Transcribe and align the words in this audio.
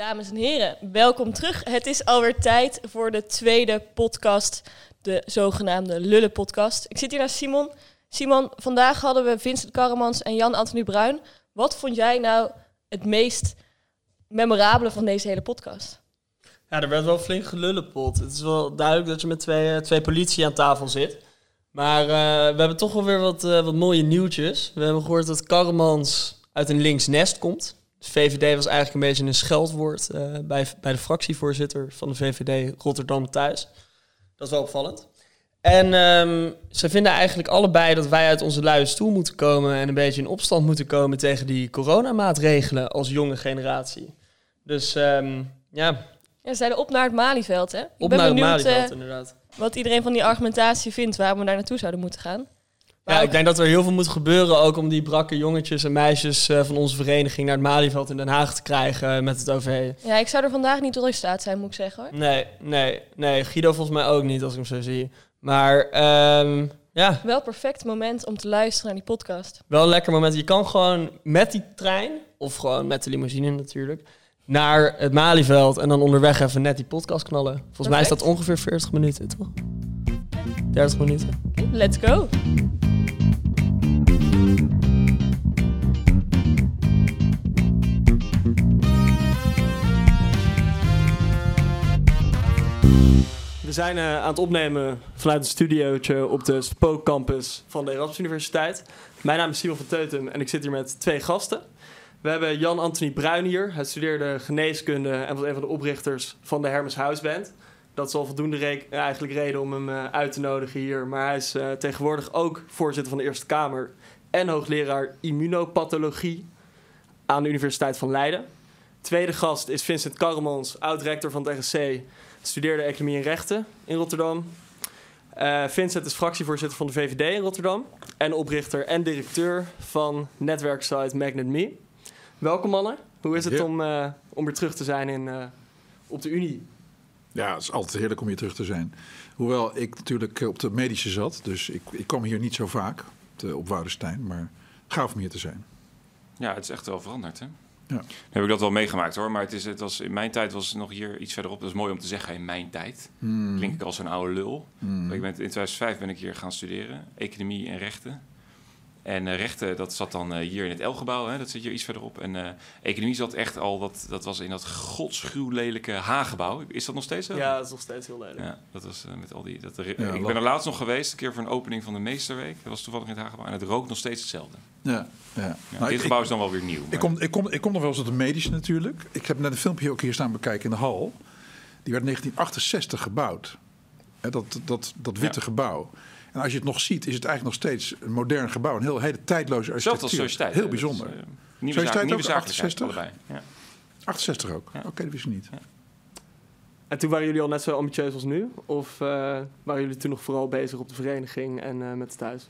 Dames 0.00 0.30
en 0.30 0.36
heren, 0.36 0.76
welkom 0.92 1.32
terug. 1.32 1.64
Het 1.64 1.86
is 1.86 2.04
alweer 2.04 2.40
tijd 2.40 2.80
voor 2.82 3.10
de 3.10 3.26
tweede 3.26 3.82
podcast, 3.94 4.62
de 5.02 5.22
zogenaamde 5.26 6.00
Lullen-podcast. 6.00 6.86
Ik 6.88 6.98
zit 6.98 7.10
hier 7.10 7.20
naast 7.20 7.34
Simon. 7.34 7.70
Simon, 8.08 8.50
vandaag 8.56 9.00
hadden 9.00 9.24
we 9.24 9.38
Vincent 9.38 9.70
Karremans 9.72 10.22
en 10.22 10.34
Jan-Anthony 10.34 10.84
Bruin. 10.84 11.20
Wat 11.52 11.76
vond 11.76 11.96
jij 11.96 12.18
nou 12.18 12.50
het 12.88 13.04
meest 13.04 13.54
memorabele 14.28 14.90
van 14.90 15.04
deze 15.04 15.28
hele 15.28 15.42
podcast? 15.42 16.00
Ja, 16.68 16.80
er 16.80 16.88
werd 16.88 17.04
wel 17.04 17.18
flink 17.18 17.44
gelullenpot. 17.44 18.18
Het 18.18 18.32
is 18.32 18.40
wel 18.40 18.74
duidelijk 18.76 19.08
dat 19.08 19.20
je 19.20 19.26
met 19.26 19.40
twee, 19.40 19.74
eh, 19.74 19.80
twee 19.80 20.00
politie 20.00 20.44
aan 20.44 20.52
tafel 20.52 20.88
zit. 20.88 21.18
Maar 21.70 22.02
eh, 22.02 22.08
we 22.54 22.58
hebben 22.58 22.76
toch 22.76 22.92
wel 22.92 23.04
weer 23.04 23.20
wat, 23.20 23.44
eh, 23.44 23.64
wat 23.64 23.74
mooie 23.74 24.02
nieuwtjes. 24.02 24.72
We 24.74 24.84
hebben 24.84 25.02
gehoord 25.02 25.26
dat 25.26 25.42
Karremans 25.42 26.40
uit 26.52 26.68
een 26.68 26.80
links 26.80 27.06
nest 27.06 27.38
komt. 27.38 27.79
De 28.00 28.10
VVD 28.10 28.54
was 28.54 28.66
eigenlijk 28.66 28.94
een 28.94 29.10
beetje 29.10 29.24
een 29.24 29.34
scheldwoord 29.34 30.10
eh, 30.10 30.38
bij, 30.42 30.66
bij 30.80 30.92
de 30.92 30.98
fractievoorzitter 30.98 31.92
van 31.92 32.08
de 32.08 32.14
VVD 32.14 32.74
Rotterdam 32.82 33.30
thuis. 33.30 33.68
Dat 34.36 34.46
is 34.46 34.52
wel 34.52 34.62
opvallend. 34.62 35.08
En 35.60 35.94
ehm, 35.94 36.50
ze 36.70 36.88
vinden 36.88 37.12
eigenlijk 37.12 37.48
allebei 37.48 37.94
dat 37.94 38.08
wij 38.08 38.26
uit 38.26 38.42
onze 38.42 38.62
luie 38.62 38.86
stoel 38.86 39.10
moeten 39.10 39.34
komen 39.34 39.74
en 39.74 39.88
een 39.88 39.94
beetje 39.94 40.20
in 40.20 40.26
opstand 40.26 40.66
moeten 40.66 40.86
komen 40.86 41.18
tegen 41.18 41.46
die 41.46 41.70
coronamaatregelen 41.70 42.88
als 42.88 43.08
jonge 43.08 43.36
generatie. 43.36 44.14
Dus 44.64 44.94
ehm, 44.94 45.42
ja, 45.70 46.06
Ja, 46.42 46.50
ze 46.50 46.54
zeiden 46.54 46.78
op 46.78 46.90
naar 46.90 47.04
het 47.04 47.12
Malieveld, 47.12 47.72
hè? 47.72 47.80
Ik 47.80 47.88
op 47.98 48.08
ben 48.08 48.18
naar 48.18 48.28
het 48.28 48.38
Malieveld 48.38 48.84
eh, 48.84 48.90
inderdaad. 48.90 49.34
wat 49.56 49.76
iedereen 49.76 50.02
van 50.02 50.12
die 50.12 50.24
argumentatie 50.24 50.92
vindt, 50.92 51.16
waarom 51.16 51.38
we 51.38 51.44
daar 51.44 51.54
naartoe 51.54 51.78
zouden 51.78 52.00
moeten 52.00 52.20
gaan. 52.20 52.46
Ja, 53.10 53.20
ik 53.20 53.30
denk 53.30 53.44
dat 53.44 53.58
er 53.58 53.66
heel 53.66 53.82
veel 53.82 53.92
moet 53.92 54.08
gebeuren 54.08 54.58
ook 54.58 54.76
om 54.76 54.88
die 54.88 55.02
brakke 55.02 55.36
jongetjes 55.36 55.84
en 55.84 55.92
meisjes 55.92 56.48
eh, 56.48 56.64
van 56.64 56.76
onze 56.76 56.96
vereniging 56.96 57.46
naar 57.46 57.56
het 57.56 57.64
Malieveld 57.66 58.10
in 58.10 58.16
Den 58.16 58.28
Haag 58.28 58.54
te 58.54 58.62
krijgen 58.62 59.16
eh, 59.16 59.22
met 59.22 59.38
het 59.38 59.50
OV. 59.50 59.92
ja, 60.04 60.18
ik 60.18 60.28
zou 60.28 60.44
er 60.44 60.50
vandaag 60.50 60.80
niet 60.80 60.92
tot 60.92 61.06
in 61.06 61.14
staat 61.14 61.42
zijn, 61.42 61.58
moet 61.58 61.66
ik 61.68 61.74
zeggen 61.74 62.02
hoor. 62.02 62.18
Nee, 62.18 62.46
nee, 62.60 63.00
nee. 63.16 63.44
Guido 63.44 63.72
volgens 63.72 63.96
mij 63.96 64.06
ook 64.06 64.22
niet 64.22 64.42
als 64.42 64.52
ik 64.52 64.58
hem 64.58 64.66
zo 64.66 64.80
zie. 64.80 65.10
Maar 65.38 65.88
ehm, 65.90 66.66
ja, 66.92 67.20
Wel 67.24 67.42
perfect 67.42 67.84
moment 67.84 68.26
om 68.26 68.36
te 68.36 68.48
luisteren 68.48 68.86
naar 68.94 69.04
die 69.04 69.14
podcast. 69.16 69.60
wel 69.66 69.82
een 69.82 69.88
lekker 69.88 70.12
moment. 70.12 70.34
Je 70.34 70.44
kan 70.44 70.66
gewoon 70.66 71.10
met 71.22 71.52
die 71.52 71.62
trein, 71.76 72.10
of 72.38 72.56
gewoon 72.56 72.86
met 72.86 73.04
de 73.04 73.10
limousine 73.10 73.50
natuurlijk, 73.50 74.02
naar 74.44 74.94
het 74.98 75.12
Malieveld 75.12 75.78
en 75.78 75.88
dan 75.88 76.02
onderweg 76.02 76.40
even 76.40 76.62
net 76.62 76.76
die 76.76 76.86
podcast 76.86 77.24
knallen. 77.24 77.62
Volgens 77.66 77.88
mij 77.88 78.00
is 78.00 78.08
dat 78.08 78.22
ongeveer 78.22 78.58
40 78.58 78.92
minuten, 78.92 79.28
toch? 79.28 79.48
30 80.72 80.98
minuten. 80.98 81.28
Let's 81.72 81.96
go! 81.96 82.28
Zijn 93.80 93.98
eh, 93.98 94.22
aan 94.22 94.28
het 94.28 94.38
opnemen 94.38 95.00
vanuit 95.14 95.40
een 95.40 95.50
studiootje 95.50 96.26
op 96.26 96.44
de 96.44 96.62
Spookcampus 96.62 97.64
van 97.66 97.84
de 97.84 97.92
Erasmus 97.92 98.18
Universiteit. 98.18 98.84
Mijn 99.20 99.38
naam 99.38 99.50
is 99.50 99.58
Simon 99.58 99.76
van 99.76 99.86
Teutem 99.86 100.28
en 100.28 100.40
ik 100.40 100.48
zit 100.48 100.62
hier 100.62 100.70
met 100.70 101.00
twee 101.00 101.20
gasten. 101.20 101.60
We 102.20 102.28
hebben 102.28 102.58
Jan-Anthony 102.58 103.10
Bruin 103.10 103.44
hier. 103.44 103.74
Hij 103.74 103.84
studeerde 103.84 104.38
geneeskunde 104.38 105.10
en 105.10 105.34
was 105.36 105.44
een 105.44 105.52
van 105.52 105.60
de 105.60 105.68
oprichters 105.68 106.36
van 106.42 106.62
de 106.62 106.68
Hermes 106.68 106.94
House 106.94 107.22
Band. 107.22 107.54
Dat 107.94 108.08
is 108.08 108.14
al 108.14 108.26
voldoende 108.26 108.56
re- 108.56 108.86
eigenlijk 108.90 109.32
reden 109.32 109.60
om 109.60 109.72
hem 109.72 109.88
eh, 109.88 110.04
uit 110.04 110.32
te 110.32 110.40
nodigen 110.40 110.80
hier. 110.80 111.06
Maar 111.06 111.26
hij 111.26 111.36
is 111.36 111.54
eh, 111.54 111.72
tegenwoordig 111.72 112.32
ook 112.32 112.62
voorzitter 112.66 113.08
van 113.08 113.18
de 113.18 113.24
Eerste 113.24 113.46
Kamer 113.46 113.90
en 114.30 114.48
hoogleraar 114.48 115.14
immunopathologie 115.20 116.46
aan 117.26 117.42
de 117.42 117.48
Universiteit 117.48 117.98
van 117.98 118.10
Leiden. 118.10 118.44
Tweede 119.00 119.32
gast 119.32 119.68
is 119.68 119.82
Vincent 119.82 120.16
Karremans, 120.18 120.80
oud-rector 120.80 121.30
van 121.30 121.48
het 121.48 121.58
RSC 121.58 122.00
studeerde 122.42 122.82
economie 122.82 123.16
en 123.16 123.22
rechten 123.22 123.66
in 123.84 123.96
Rotterdam. 123.96 124.44
Eh, 125.28 125.68
Vincent 125.68 126.06
is 126.06 126.12
fractievoorzitter 126.14 126.76
van 126.76 126.86
de 126.86 126.92
VVD 126.92 127.34
in 127.34 127.40
Rotterdam. 127.40 127.86
En 128.16 128.32
oprichter 128.32 128.86
en 128.86 129.02
directeur 129.02 129.66
van 129.78 130.28
netwerksite 130.36 131.16
MagnetMe. 131.16 131.72
Welkom 132.38 132.70
mannen. 132.70 132.96
Hoe 133.20 133.36
is 133.36 133.44
het 133.44 133.54
Ja. 133.54 133.64
om, 133.64 133.80
eh, 133.80 134.06
om 134.28 134.44
weer 134.44 134.54
terug 134.54 134.74
te 134.74 134.84
zijn 134.84 135.08
in, 135.08 135.28
eh, 135.28 135.44
op 136.06 136.22
de 136.22 136.28
Unie? 136.30 136.62
Ja, 137.32 137.52
het 137.54 137.62
is 137.62 137.72
altijd 137.72 137.96
heerlijk 137.98 138.20
om 138.20 138.26
hier 138.26 138.36
terug 138.36 138.54
te 138.54 138.64
zijn. 138.64 138.94
Hoewel 139.34 139.76
ik 139.78 139.94
natuurlijk 139.96 140.40
op 140.40 140.58
de 140.58 140.70
medische 140.70 141.10
zat, 141.10 141.40
dus 141.42 141.68
ik, 141.68 141.82
ik 141.90 142.06
kwam 142.06 142.24
hier 142.24 142.38
niet 142.38 142.54
zo 142.54 142.66
vaak 142.66 143.04
op 143.54 143.68
Woudenstein. 143.68 144.26
Maar 144.26 144.50
gaaf 144.88 145.12
om 145.14 145.20
hier 145.20 145.30
te 145.30 145.38
zijn. 145.38 145.64
Ja, 146.38 146.54
het 146.54 146.64
is 146.64 146.70
echt 146.70 146.86
wel 146.86 147.00
veranderd, 147.00 147.38
hè? 147.38 147.46
Ja. 147.90 147.96
Nu 147.96 148.06
heb 148.30 148.42
ik 148.42 148.48
dat 148.48 148.60
wel 148.60 148.70
meegemaakt, 148.70 149.16
hoor. 149.16 149.30
Maar 149.30 149.42
het 149.42 149.52
is, 149.52 149.64
het 149.64 149.80
was, 149.80 150.00
in 150.00 150.12
mijn 150.12 150.30
tijd 150.30 150.52
was 150.52 150.68
het 150.68 150.78
nog 150.78 150.90
hier 150.90 151.18
iets 151.18 151.32
verderop. 151.32 151.60
Dat 151.60 151.68
is 151.68 151.74
mooi 151.74 151.92
om 151.92 151.98
te 151.98 152.06
zeggen, 152.06 152.34
in 152.34 152.44
mijn 152.44 152.70
tijd. 152.70 153.10
Hmm. 153.18 153.56
Klink 153.56 153.74
ik 153.74 153.82
als 153.82 153.98
een 153.98 154.06
oude 154.06 154.32
lul. 154.32 154.68
Hmm. 154.78 155.12
Ik 155.12 155.20
ben, 155.20 155.28
in 155.28 155.34
2005 155.34 155.98
ben 155.98 156.08
ik 156.08 156.18
hier 156.18 156.34
gaan 156.34 156.52
studeren. 156.52 157.08
Economie 157.14 157.68
en 157.68 157.78
rechten. 157.78 158.22
En 159.02 159.28
eh, 159.28 159.36
rechten, 159.36 159.76
dat 159.76 159.94
zat 159.94 160.12
dan 160.12 160.34
eh, 160.34 160.48
hier 160.48 160.64
in 160.64 160.70
het 160.70 160.80
L-gebouw. 160.80 161.26
Hè, 161.26 161.38
dat 161.38 161.50
zit 161.50 161.62
hier 161.62 161.72
iets 161.72 161.84
verderop. 161.84 162.18
En 162.18 162.36
eh, 162.36 162.50
economie 162.82 163.14
zat 163.14 163.34
echt 163.34 163.58
al, 163.58 163.78
dat, 163.78 164.06
dat 164.08 164.24
was 164.24 164.40
in 164.40 164.50
dat 164.50 164.68
godschuwlelijke 164.68 165.92
H-gebouw. 165.92 166.64
Is 166.68 166.84
dat 166.84 166.94
nog 166.94 167.04
steeds 167.04 167.26
zo? 167.26 167.36
Ja, 167.36 167.56
dat 167.56 167.64
is 167.64 167.70
nog 167.70 167.80
steeds 167.80 168.06
heel 168.06 168.18
lelijk. 168.18 168.38
Ja, 168.38 168.58
dat 168.72 168.84
was 168.84 169.04
met 169.20 169.34
al 169.34 169.42
die. 169.42 169.58
Dat, 169.58 169.78
ik 169.78 169.98
lach. 169.98 170.20
ben 170.20 170.36
er 170.36 170.42
laatst 170.42 170.66
nog 170.66 170.76
geweest, 170.76 171.12
een 171.12 171.18
keer 171.18 171.32
voor 171.32 171.42
een 171.42 171.48
opening 171.48 171.84
van 171.84 171.92
de 171.92 171.98
Meesterweek. 171.98 172.54
Dat 172.54 172.72
was 172.72 172.82
toevallig 172.82 173.08
in 173.08 173.12
het 173.12 173.22
Haaggebouw. 173.22 173.46
En 173.46 173.52
het 173.52 173.62
rookt 173.62 173.88
nog 173.88 173.98
steeds 173.98 174.20
hetzelfde. 174.20 174.56
Ja, 174.82 175.08
ja. 175.34 175.42
Ja, 175.42 175.56
Nou, 175.70 175.84
dit 175.84 175.92
ik, 175.92 176.00
gebouw 176.00 176.22
is 176.22 176.28
dan 176.28 176.38
wel 176.38 176.50
weer 176.50 176.62
nieuw. 176.62 176.82
ik, 176.88 176.98
kom, 176.98 177.18
ik, 177.20 177.30
kom, 177.30 177.48
ik 177.48 177.60
kom 177.60 177.72
nog 177.72 177.80
wel 177.80 177.90
eens 177.90 178.00
op 178.00 178.06
de 178.06 178.12
medische 178.12 178.50
natuurlijk. 178.50 179.02
Ik 179.12 179.26
heb 179.26 179.38
net 179.38 179.50
een 179.50 179.56
filmpje 179.58 179.90
ook 179.90 180.00
hier 180.00 180.14
staan 180.14 180.32
bekijken 180.32 180.64
in 180.64 180.70
de 180.70 180.76
hal. 180.76 181.12
Die 181.82 181.92
werd 181.92 182.06
in 182.06 182.14
1968 182.14 183.02
gebouwd. 183.02 183.58
Hè, 184.20 184.30
dat, 184.30 184.60
dat, 184.64 184.92
dat 184.96 185.18
witte 185.18 185.38
Ja. 185.38 185.44
gebouw. 185.44 185.90
En 186.32 186.40
als 186.40 186.50
je 186.50 186.56
het 186.56 186.66
nog 186.66 186.80
ziet, 186.80 187.06
is 187.06 187.14
het 187.14 187.24
eigenlijk 187.24 187.44
nog 187.44 187.70
steeds 187.70 187.94
een 188.00 188.12
modern 188.12 188.50
gebouw. 188.50 188.76
Een 188.76 188.82
heel, 188.82 189.00
hele 189.00 189.24
tijdloze 189.24 189.72
als 189.72 189.86
architectuur. 189.86 190.20
Sociëteit. 190.20 190.54
Heel 190.54 190.62
hè. 190.62 190.68
bijzonder. 190.68 191.06
Dat 191.06 191.14
is, 191.14 191.20
eh, 191.20 191.26
nieuwe 191.58 191.80
Sociëteit 191.80 191.96
zaak, 191.98 192.04
nieuwe 192.04 192.22
ook, 192.22 192.28
zaak 192.28 192.36
68? 192.42 192.86
allebei. 192.86 193.10
Ja. 193.26 193.42
68 194.04 194.50
ook. 194.50 194.70
Ja. 194.72 194.82
Oké, 194.86 195.02
dat 195.02 195.12
wist 195.12 195.24
ik 195.24 195.30
niet. 195.32 195.48
En 196.88 196.98
toen 196.98 197.10
waren 197.10 197.26
jullie 197.26 197.40
al 197.40 197.48
net 197.48 197.62
zo 197.62 197.76
ambitieus 197.76 198.14
als 198.14 198.24
nu? 198.24 198.52
Of 198.66 199.00
eh, 199.00 199.06
waren 199.62 199.80
jullie 199.82 199.96
toen 199.96 200.10
nog 200.10 200.22
vooral 200.22 200.48
bezig 200.48 200.78
op 200.78 200.88
de 200.88 200.94
vereniging 200.94 201.60
en 201.60 201.82
eh, 201.82 201.92
met 201.92 202.08
het 202.08 202.18
thuis? 202.18 202.48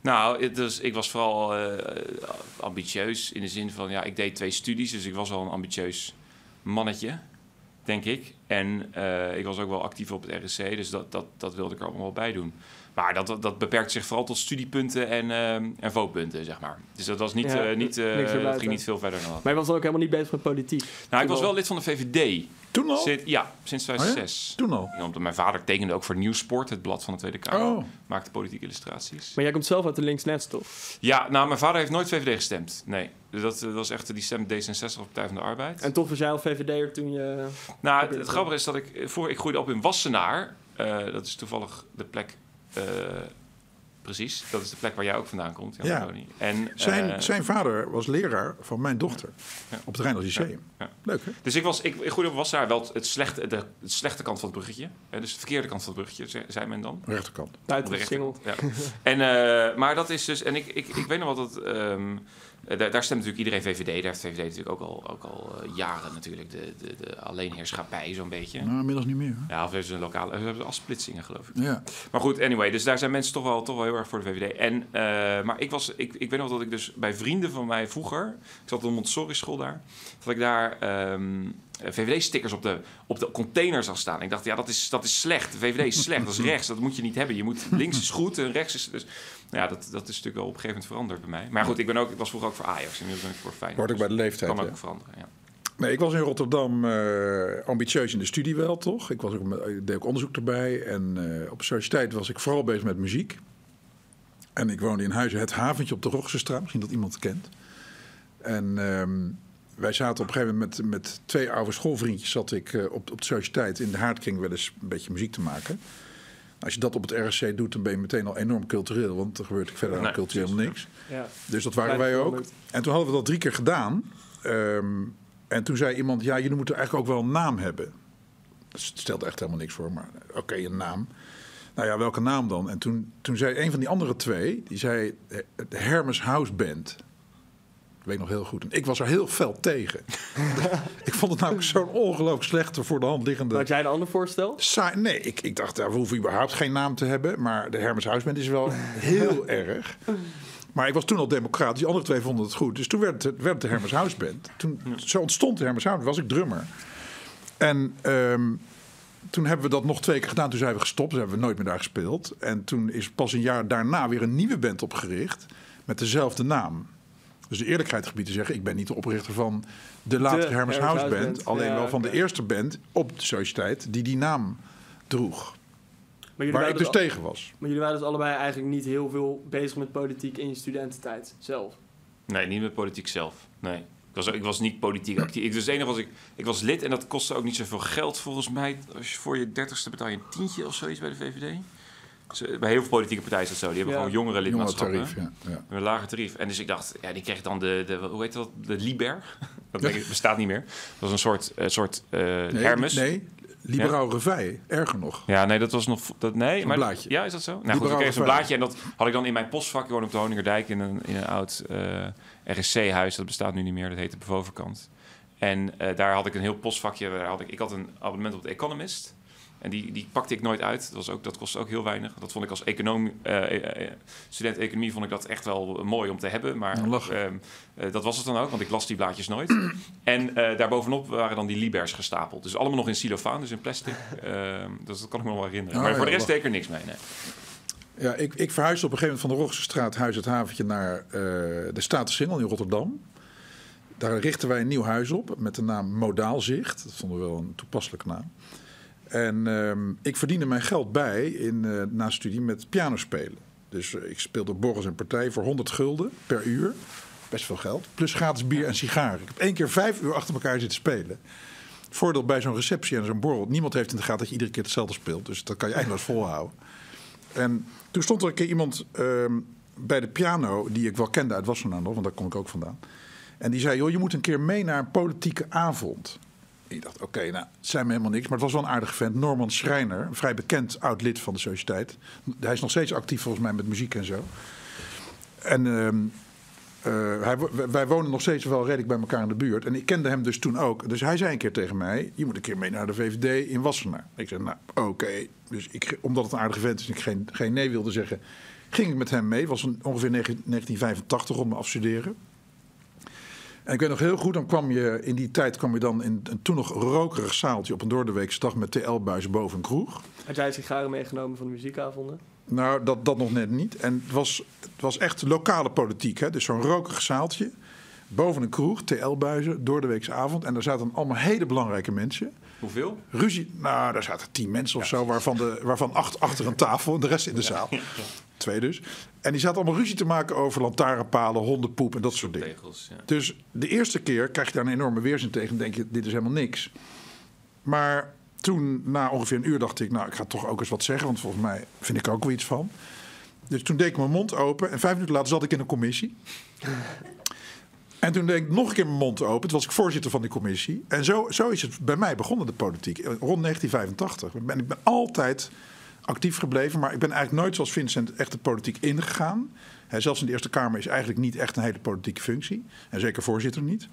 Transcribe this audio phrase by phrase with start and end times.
[0.00, 1.98] Nou, het ik was vooral eh,
[2.60, 5.48] ambitieus in de zin van, ja, ik deed twee studies, dus ik was wel een
[5.48, 6.14] ambitieus
[6.62, 7.18] mannetje,
[7.84, 8.34] denk ik.
[8.46, 11.74] En eh, ik was ook wel actief op het RSC, dus dat, dat, dat wilde
[11.74, 12.52] ik er allemaal wel bij doen.
[12.94, 16.78] Maar dat, dat beperkt zich vooral tot studiepunten en, eh, en vootpunten, zeg maar.
[16.96, 19.42] Dus dat was niet, Ja, eh, niet, eh, dat ging niet veel verder dan dat.
[19.42, 20.82] Maar je was dan ook helemaal niet bezig met politiek.
[21.10, 22.44] Nou, ik was wel- lid van de VVD.
[22.70, 22.96] Toen al?
[22.96, 24.52] Sinds, ja, sinds 2006.
[24.56, 24.88] Toen al?
[24.98, 27.76] Ja, omdat mijn vader tekende ook voor Nieuwsport, het blad van de Tweede Kamer.
[27.76, 27.84] Oh.
[28.06, 29.34] Maakte politieke illustraties.
[29.34, 30.66] Maar jij komt zelf uit de linksnet, toch?
[31.00, 32.82] Ja, nou, mijn vader heeft nooit VVD gestemd.
[32.86, 33.10] Nee.
[33.30, 35.82] Dus dat, dat was echt, die stemt D66 op Partij van de Arbeid.
[35.82, 37.46] En toch was jij al VVD'er toen je...
[37.80, 40.54] nou, het, het grappige is dat ik, eh, voor, ik groeide op in Wassenaar.
[40.76, 42.36] Eh, dat is toevallig de plek, eh,
[44.02, 45.76] precies, dat is de plek waar jij ook vandaan komt.
[45.76, 46.08] Jan Ja.
[46.38, 49.28] En, Zijn, eh, zijn vader was leraar van mijn dochter
[49.70, 49.78] Ja.
[49.84, 50.60] op het Rijnland Lyceum.
[50.78, 50.88] Ja.
[51.02, 51.32] Leuk hè?
[51.42, 54.48] Dus ik, was, ik, ik groeide op Wassenaar, wel het slechte, de, slechte kant van
[54.48, 54.88] het bruggetje.
[55.10, 57.02] Hè, dus de verkeerde kant van het bruggetje, ze- zei men dan.
[57.04, 57.56] Rechterkant.
[57.66, 58.54] Buiten De rechterkant, Ja.
[59.02, 62.10] En, eh, maar dat is dus, en ik, ik, ik weet nog wel dat, ehm,
[62.12, 62.16] eh,
[62.66, 63.86] daar, daar stemt natuurlijk iedereen VVD.
[63.86, 68.14] Daar heeft VVD natuurlijk ook al, ook al eh, jaren natuurlijk de, de, de alleenheerschappij
[68.14, 68.62] zo'n beetje.
[68.62, 69.36] Nou, inmiddels niet meer.
[69.46, 69.54] hè?
[69.54, 71.62] Ja, of hebben ze een lokale, ze hebben afsplitsingen geloof ik.
[71.62, 71.82] Ja.
[72.10, 74.34] Maar goed, anyway, dus daar zijn mensen toch wel, toch wel heel erg voor de
[74.34, 74.56] VVD.
[74.56, 75.02] En, eh,
[75.42, 78.36] maar ik, was, ik, ik weet nog dat ik dus bij vrienden van mij vroeger,
[78.40, 79.82] ik zat op een Montessori school daar,
[80.24, 81.46] dat ik daar ehm,
[81.82, 84.22] VVD-stickers op de, op de container zag staan.
[84.22, 85.52] Ik dacht, ja, dat is, dat is slecht.
[85.52, 87.36] De VVD is slecht, dat is rechts, dat moet je niet hebben.
[87.36, 88.90] Je moet, links is goed en rechts is...
[88.90, 89.06] Dus,
[89.54, 91.48] ja, dat, dat is natuurlijk wel op een gegeven moment veranderd bij mij.
[91.50, 93.36] Maar goed, ik, ben ook, ik was vroeger ook voor Ajax en nu ben ik
[93.36, 93.76] voor Feyenoord.
[93.78, 94.54] Hoort ook bij de leeftijd.
[94.54, 95.28] Kan ook veranderen, ja.
[95.76, 99.10] Nee, ik was in Rotterdam eh, ambitieus in de studie wel, toch?
[99.10, 100.82] Ik, was ook, met- ik deed ook onderzoek erbij.
[100.82, 103.38] En eh, op de sociëteit was ik vooral bezig met muziek.
[104.52, 106.60] En ik woonde in Huizen Het Haventje op de Rochsestraat.
[106.60, 107.48] Misschien dat iemand het kent.
[108.38, 109.18] En ehm,
[109.74, 112.30] wij zaten op een gegeven moment met, met twee oude schoolvriendjes...
[112.30, 115.32] zat ik eh, op, op de sociëteit in de haardkring wel eens een beetje muziek
[115.32, 115.80] te maken.
[116.64, 119.16] Als je dat op het RSC doet, dan ben je meteen al enorm cultureel.
[119.16, 120.66] Want er gebeurt verder Nee, aan cultureel precies.
[120.66, 120.88] niks.
[121.10, 121.26] Ja.
[121.46, 122.42] Dus dat waren wij ook.
[122.70, 124.12] En toen hadden we dat drie keer gedaan.
[124.42, 125.02] Ehm,
[125.48, 127.92] en toen zei iemand, ja, jullie moeten eigenlijk ook wel een naam hebben.
[128.68, 131.08] Dat stelde echt helemaal niks voor, maar oké, een naam.
[131.74, 132.70] Nou ja, welke naam dan?
[132.70, 135.38] En toen, toen zei een van die andere twee, die zei eh,
[135.68, 136.96] de Hermes House Band.
[138.04, 138.62] Dat weet ik nog heel goed.
[138.62, 140.00] En ik was er heel fel tegen.
[141.04, 143.56] ik vond het namelijk zo'n ongelooflijk slechte voor de hand liggende...
[143.56, 144.54] Had jij een ander voorstel?
[144.56, 147.42] Saai, nee, ik, ik dacht, ja, we hoeven überhaupt geen naam te hebben.
[147.42, 148.68] Maar de Hermes Huisband is wel
[148.98, 149.96] heel erg.
[150.72, 151.78] Maar ik was toen al democratisch.
[151.78, 152.76] Die andere twee vonden het goed.
[152.76, 154.50] Dus toen werd het, werd de Hermes Huisband.
[154.56, 156.08] Toen, Zo ontstond de Hermes Huisband.
[156.08, 156.64] was ik drummer.
[157.56, 158.52] En ehm,
[159.30, 160.50] toen hebben we dat nog twee keer gedaan.
[160.50, 161.10] Toen zijn we gestopt.
[161.10, 162.34] Toen hebben we nooit meer daar gespeeld.
[162.38, 165.46] En toen is pas een jaar daarna weer een nieuwe band opgericht.
[165.84, 166.86] Met dezelfde naam.
[167.54, 169.64] Dus de eerlijkheid gebied te zeggen, ik ben niet de oprichter van
[170.02, 171.34] de latere Hermes Hermes House House Band.
[171.36, 171.44] Band.
[171.44, 174.56] Alleen Ja, wel van de eerste band op de sociëteit die die naam
[175.06, 175.56] droeg.
[176.20, 177.52] Maar jullie, Waar ik waren dus dus al- tegen was.
[177.58, 181.34] maar jullie waren dus allebei eigenlijk niet heel veel bezig met politiek in je studententijd
[181.38, 181.74] zelf.
[182.26, 183.34] Nee, niet met politiek zelf.
[183.60, 183.76] Nee.
[183.78, 183.84] Ik
[184.24, 185.44] was, ik was niet politiek actief.
[185.44, 187.78] Ik, dus het enige was ik, ik was lid en dat kostte ook niet zoveel
[187.78, 188.78] geld volgens mij.
[188.96, 191.56] Als je voor je dertigste betaal je een tientje of zoiets bij de VVD.
[192.60, 193.66] Bij heel veel politieke partijen is dat zo.
[193.68, 194.00] Die hebben Ja.
[194.00, 194.98] gewoon jongere Jonge lidmaatschappen.
[194.98, 195.50] tarief, ja.
[195.50, 195.64] ja.
[195.76, 196.34] Een lager tarief.
[196.34, 198.50] En dus ik dacht, ja, die kreeg dan de, de hoe heet dat?
[198.56, 199.22] De Liber.
[199.70, 200.60] Dat ik, bestaat niet meer.
[200.60, 202.94] Dat was een soort, eh, soort eh, Nee, Hermes.
[202.94, 203.28] Nee,
[203.62, 205.22] liberaal revij, erger nog.
[205.26, 206.00] Ja, nee, dat was nog.
[206.18, 207.10] Dat, nee, Zo'n maar, blaadje.
[207.10, 207.60] Ja, is dat zo?
[207.62, 209.84] Nou, goed, ik kreeg zo'n blaadje en dat had ik dan in mijn postvak.
[209.84, 212.06] Ik woon op de Honingerdijk in een, in een oud eh,
[212.44, 213.16] RSC-huis.
[213.16, 213.88] Dat bestaat nu niet meer.
[213.88, 214.90] Dat heette Bevovenkant.
[215.38, 217.10] En eh, daar had ik een heel postvakje.
[217.10, 219.14] Daar had ik, ik had een abonnement op de Economist.
[219.64, 220.80] En die, die pakte ik nooit uit.
[220.86, 222.14] Dat, was ook, dat kostte ook heel weinig.
[222.18, 223.92] Dat vond ik als econoom, eh, eh, eh,
[224.28, 226.58] student economie vond ik dat echt wel mooi om te hebben.
[226.58, 226.76] Maar
[227.10, 227.34] ehm,
[227.74, 229.56] eh, dat was het dan ook, want ik las die blaadjes nooit.
[230.04, 232.42] en eh, daarbovenop waren dan die libers gestapeld.
[232.42, 233.94] Dus allemaal nog in celofaan, dus in plastic.
[234.22, 235.78] Ehm, dus dat kan ik me nog wel herinneren.
[235.78, 236.42] Oh, maar voor de rest lachen.
[236.42, 236.84] deed ik er niks mee.
[236.84, 236.96] Nee.
[237.98, 240.64] Ja, ik, ik verhuisde op een gegeven moment van de Rochse straat, Huis het Haventje,
[240.64, 241.04] naar eh,
[241.72, 243.00] de Staten-Singel in Rotterdam.
[243.98, 246.84] Daar richten wij een nieuw huis op met de naam Modaalzicht.
[246.84, 248.32] Dat vonden we wel een toepasselijke naam.
[249.14, 253.38] En ehm, ik verdiende mijn geld bij in, eh, na studie met pianospelen.
[253.68, 256.72] Dus eh, ik speelde borrels en partijen voor 100 gulden per uur.
[257.28, 257.86] Best veel geld.
[257.94, 259.20] Plus gratis bier en sigaren.
[259.20, 261.18] Ik heb één keer vijf uur achter elkaar zitten spelen.
[261.90, 263.46] Voordeel bij zo'n receptie en zo'n borrel.
[263.48, 265.26] Niemand heeft in de gaten dat je iedere keer hetzelfde speelt.
[265.26, 266.56] Dus dat kan je eindeloos volhouden.
[267.32, 269.32] En toen stond er een keer iemand ehm,
[269.78, 272.48] bij de piano, die ik wel kende uit Wassenaar nog, want daar kom ik ook
[272.48, 272.78] vandaan.
[273.38, 276.18] En die zei, joh, je moet een keer mee naar een politieke avond.
[276.74, 278.28] Ik dacht, oké, nou, het zei me helemaal niks.
[278.28, 279.14] Maar het was wel een aardige vent.
[279.14, 281.98] Norman Schreiner, vrij bekend oud lid van de sociëteit.
[282.40, 284.24] Hij is nog steeds actief volgens mij met muziek en zo.
[285.38, 285.96] En ehm,
[286.84, 287.36] eh, hij,
[287.70, 289.64] wij wonen nog steeds wel redelijk bij elkaar in de buurt.
[289.64, 290.88] En ik kende hem dus toen ook.
[290.88, 293.48] Dus hij zei een keer tegen mij: Je moet een keer mee naar de VVD
[293.48, 294.06] in Wassenaar.
[294.16, 295.26] Ik zei: Nou, oké.
[295.48, 298.20] Dus ik, omdat het een aardige vent is en ik geen, geen nee wilde zeggen,
[298.68, 299.48] ging ik met hem mee.
[299.48, 302.16] Was een, ongeveer 19 1985 om me afstuderen.
[303.64, 306.02] En ik weet nog heel goed, dan kwam je in die tijd kwam je dan
[306.02, 310.02] in een toen nog rokerig zaaltje op een doordeweekse dag met TL-buizen boven een kroeg.
[310.26, 312.18] Had jij sigaren meegenomen van de muziekavonden?
[312.44, 313.76] Nou, dat, dat nog net niet.
[313.76, 316.18] En het was, het was echt lokale politiek.
[316.18, 316.30] Hè?
[316.30, 317.50] Dus zo'n rokerig zaaltje.
[318.08, 320.44] Boven een kroeg, TL-buizen, door de weekse avond.
[320.44, 322.32] En daar zaten allemaal hele belangrijke mensen.
[322.58, 322.98] Hoeveel?
[323.10, 326.94] Ruzie, nou, daar zaten tien mensen of zo, waarvan, de, waarvan acht achter een tafel
[326.94, 327.68] en de rest in de zaal.
[328.44, 328.82] Twee dus.
[329.20, 332.54] En die zaten allemaal ruzie te maken over lantaarnpalen, hondenpoep en dat soort dingen.
[332.54, 332.96] Tegels, ja.
[333.04, 336.06] Dus de eerste keer krijg je daar een enorme weerzin tegen en denk je, dit
[336.06, 336.72] is helemaal niks.
[337.62, 340.82] Maar toen, na ongeveer een uur, dacht ik, nou, ik ga toch ook eens wat
[340.82, 342.70] zeggen, want volgens mij vind ik er ook wel iets van.
[343.48, 345.66] Dus toen deed ik mijn mond open en vijf minuten later zat ik in een
[345.66, 346.16] commissie.
[347.98, 349.48] En toen deed ik nog een keer mijn mond open.
[349.48, 350.84] Toen was ik voorzitter van die commissie.
[350.88, 352.96] En zo, zo is het bij mij begonnen, de politiek.
[353.04, 354.34] Rond 1985.
[354.34, 355.50] Ik ben, ik ben altijd
[356.04, 356.80] actief gebleven.
[356.80, 359.50] Maar ik ben eigenlijk nooit zoals Vincent echt de politiek ingegaan.
[359.98, 362.64] Zelfs in de Eerste Kamer is eigenlijk niet echt een hele politieke functie.
[362.90, 363.88] En zeker voorzitter niet.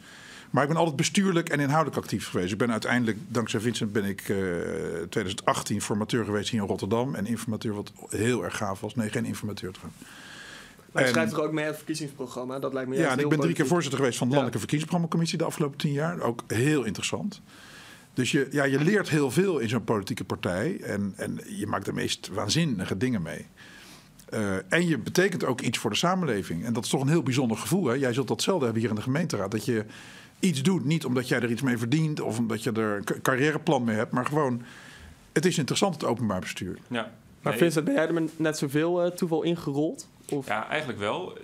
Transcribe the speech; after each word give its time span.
Maar 0.50 0.64
ik 0.64 0.70
ben 0.70 0.78
altijd 0.78 0.96
bestuurlijk 0.96 1.50
en 1.50 1.60
inhoudelijk 1.60 1.98
actief 2.02 2.28
geweest. 2.30 2.52
Ik 2.52 2.58
ben 2.58 2.72
uiteindelijk, 2.72 3.18
dankzij 3.28 3.60
Vincent, 3.60 3.92
ben 3.94 4.06
ik 4.06 4.22
eh 4.30 4.38
2018 5.10 5.82
formateur 5.82 6.26
geweest 6.26 6.50
hier 6.50 6.62
in 6.62 6.68
Rotterdam. 6.68 7.16
En 7.16 7.26
informateur, 7.26 7.74
wat 7.74 7.92
heel 8.10 8.44
erg 8.44 8.58
gaaf 8.58 8.80
was. 8.80 8.96
Nee, 8.96 9.10
geen 9.10 9.26
informateur 9.26 9.72
trouwens. 9.72 10.02
Maar 10.92 11.02
je 11.02 11.08
En- 11.08 11.14
schrijft 11.14 11.34
toch 11.34 11.44
ook 11.44 11.52
mee 11.52 11.64
aan 11.64 11.68
het 11.70 11.78
verkiezingsprogramma? 11.78 12.60
Dat 12.60 12.74
lijkt 12.74 12.90
me 12.90 12.96
Ja, 12.96 13.12
en 13.12 13.20
ik 13.20 13.30
ben 13.30 13.40
drie 13.40 13.54
keer 13.54 13.68
voorzitter 13.68 14.00
geweest 14.00 14.18
van 14.18 14.28
de 14.28 14.34
Ja. 14.36 14.40
Landelijke 14.42 14.60
Verkiezingsprogrammacommissie 14.60 15.38
de 15.38 15.44
afgelopen 15.44 15.78
tien 15.78 15.92
jaar. 15.94 16.22
Ook 16.22 16.44
heel 16.48 16.84
interessant. 16.84 17.42
Dus 18.14 18.32
je, 18.32 18.48
ja, 18.52 18.64
je 18.64 18.80
leert 18.84 19.10
heel 19.10 19.32
veel 19.32 19.60
in 19.60 19.70
zo'n 19.70 19.84
politieke 19.84 20.24
partij. 20.24 20.80
En, 20.82 21.14
en 21.16 21.40
je 21.58 21.68
maakt 21.68 21.86
de 21.86 21.94
meest 21.94 22.28
waanzinnige 22.28 22.98
dingen 22.98 23.22
mee. 23.22 23.46
Eh, 24.30 24.56
en 24.74 24.88
je 24.88 24.98
betekent 24.98 25.44
ook 25.46 25.62
iets 25.62 25.78
voor 25.78 25.90
de 25.90 25.96
samenleving. 25.96 26.66
En 26.66 26.74
dat 26.74 26.84
is 26.84 26.90
toch 26.90 27.02
een 27.02 27.08
heel 27.08 27.24
bijzonder 27.24 27.58
gevoel. 27.58 27.86
Hè? 27.86 27.94
Jij 27.94 28.14
zult 28.14 28.28
dat 28.28 28.42
zelden 28.42 28.64
hebben 28.64 28.82
hier 28.82 28.90
in 28.90 28.96
de 28.96 29.02
gemeenteraad. 29.02 29.52
Dat 29.52 29.66
je 29.66 29.86
iets 30.40 30.62
doet, 30.62 30.86
niet 30.86 31.06
omdat 31.06 31.28
jij 31.28 31.40
er 31.40 31.52
iets 31.52 31.62
mee 31.62 31.78
verdient 31.78 32.22
of 32.22 32.38
omdat 32.38 32.64
je 32.64 32.72
er 32.72 32.98
een 32.98 33.04
ca- 33.04 33.20
carrièreplan 33.22 33.84
mee 33.84 33.96
hebt, 33.96 34.12
maar 34.12 34.26
gewoon, 34.26 34.62
het 35.32 35.46
is 35.46 35.58
interessant 35.58 35.94
het 35.94 36.04
openbaar 36.04 36.40
bestuur. 36.40 36.78
Ja. 36.88 37.12
Maar 37.42 37.52
Nee, 37.54 37.62
Vincent, 37.62 37.86
ben 37.86 37.94
jij 37.94 38.08
er 38.08 38.14
met 38.14 38.40
net 38.40 38.58
zoveel 38.58 39.04
eh, 39.04 39.12
toeval 39.12 39.44
ingerold? 39.44 40.08
Of? 40.30 40.48
Ja, 40.48 40.68
eigenlijk 40.70 41.00
wel. 41.00 41.38